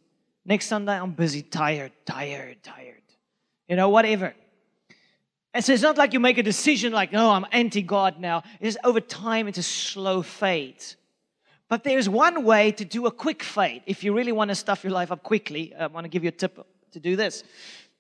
Next 0.46 0.68
Sunday 0.68 0.94
I'm 0.94 1.12
busy, 1.12 1.42
tired, 1.42 1.92
tired, 2.06 2.64
tired. 2.64 3.02
You 3.68 3.76
know, 3.76 3.90
whatever. 3.90 4.34
And 5.54 5.64
so 5.64 5.74
it's 5.74 5.82
not 5.82 5.98
like 5.98 6.14
you 6.14 6.20
make 6.20 6.38
a 6.38 6.44
decision 6.44 6.94
like, 6.94 7.12
no, 7.12 7.32
I'm 7.32 7.46
anti 7.52 7.82
God 7.82 8.20
now. 8.20 8.44
It's 8.60 8.78
over 8.84 9.00
time, 9.00 9.48
it's 9.48 9.58
a 9.58 9.64
slow 9.64 10.22
fade. 10.22 10.84
But 11.68 11.84
there's 11.84 12.08
one 12.08 12.44
way 12.44 12.72
to 12.74 12.86
do 12.86 13.08
a 13.08 13.12
quick 13.12 13.42
fade. 13.42 13.82
If 13.86 14.04
you 14.04 14.14
really 14.14 14.32
want 14.32 14.50
to 14.50 14.56
stuff 14.56 14.84
your 14.84 14.94
life 14.94 15.12
up 15.12 15.24
quickly, 15.24 15.74
I 15.74 15.88
want 15.88 16.06
to 16.06 16.10
give 16.10 16.24
you 16.24 16.30
a 16.30 16.34
tip 16.34 16.64
to 16.92 17.00
do 17.00 17.16
this. 17.16 17.44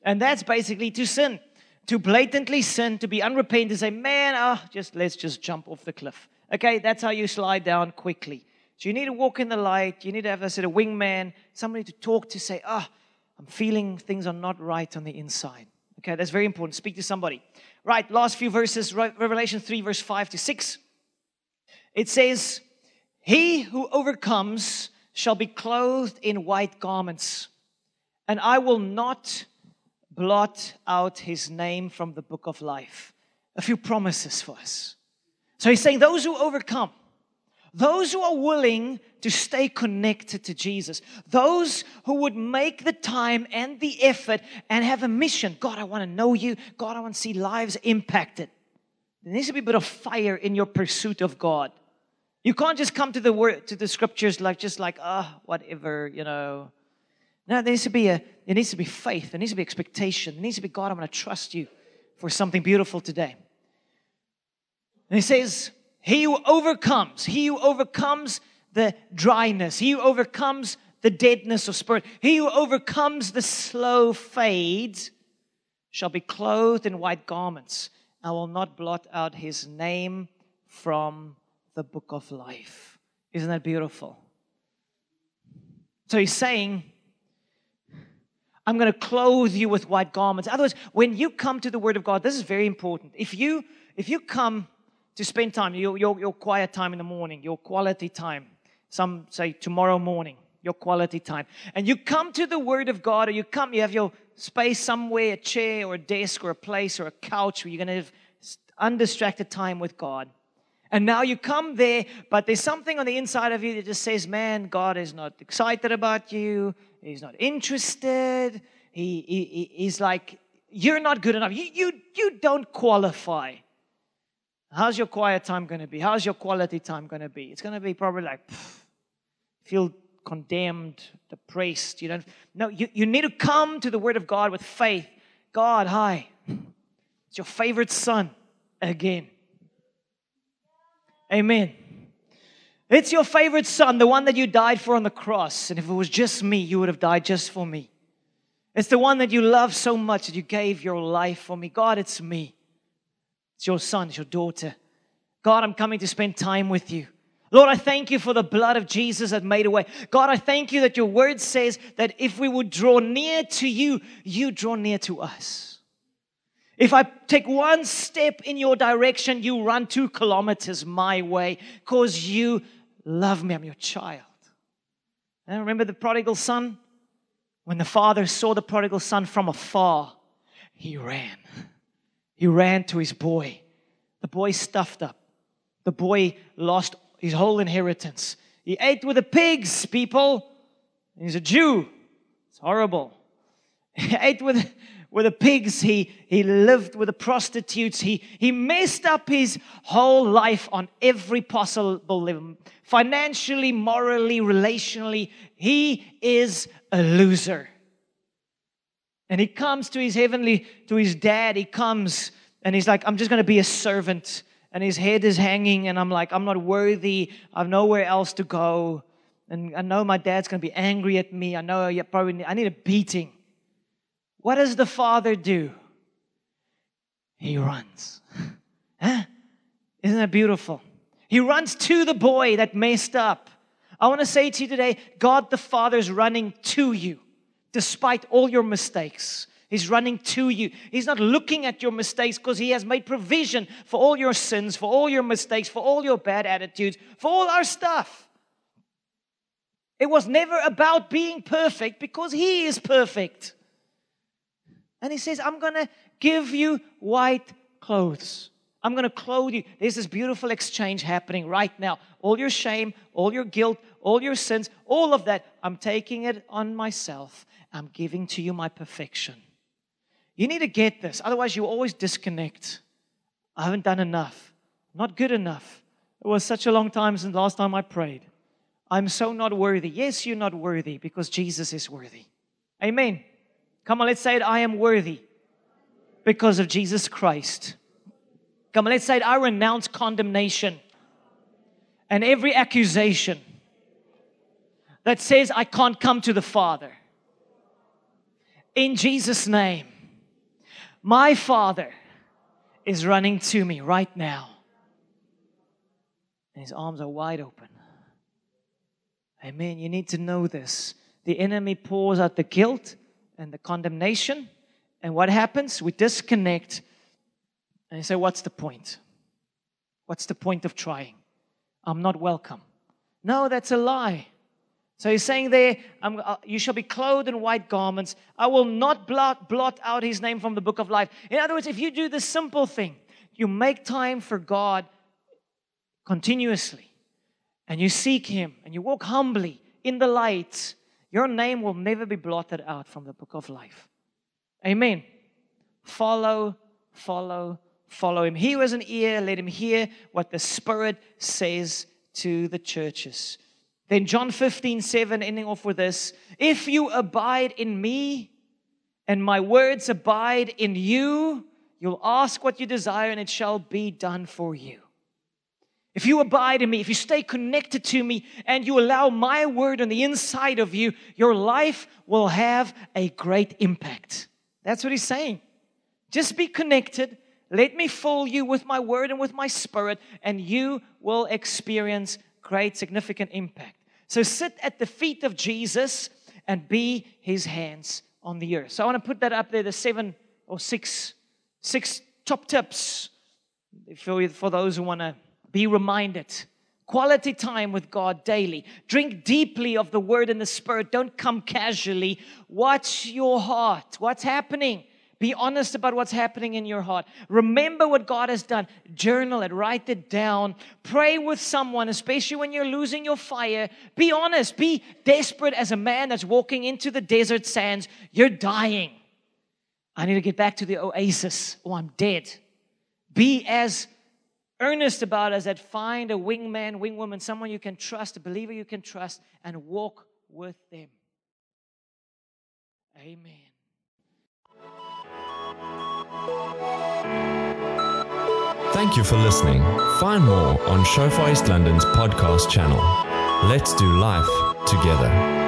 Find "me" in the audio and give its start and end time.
146.43-146.57, 147.65-147.89, 151.55-151.69, 152.21-152.54, 173.43-173.55, 221.31-221.55, 303.63-303.81, 357.79-358.31, 366.69-366.81, 368.03-368.25, 377.77-377.87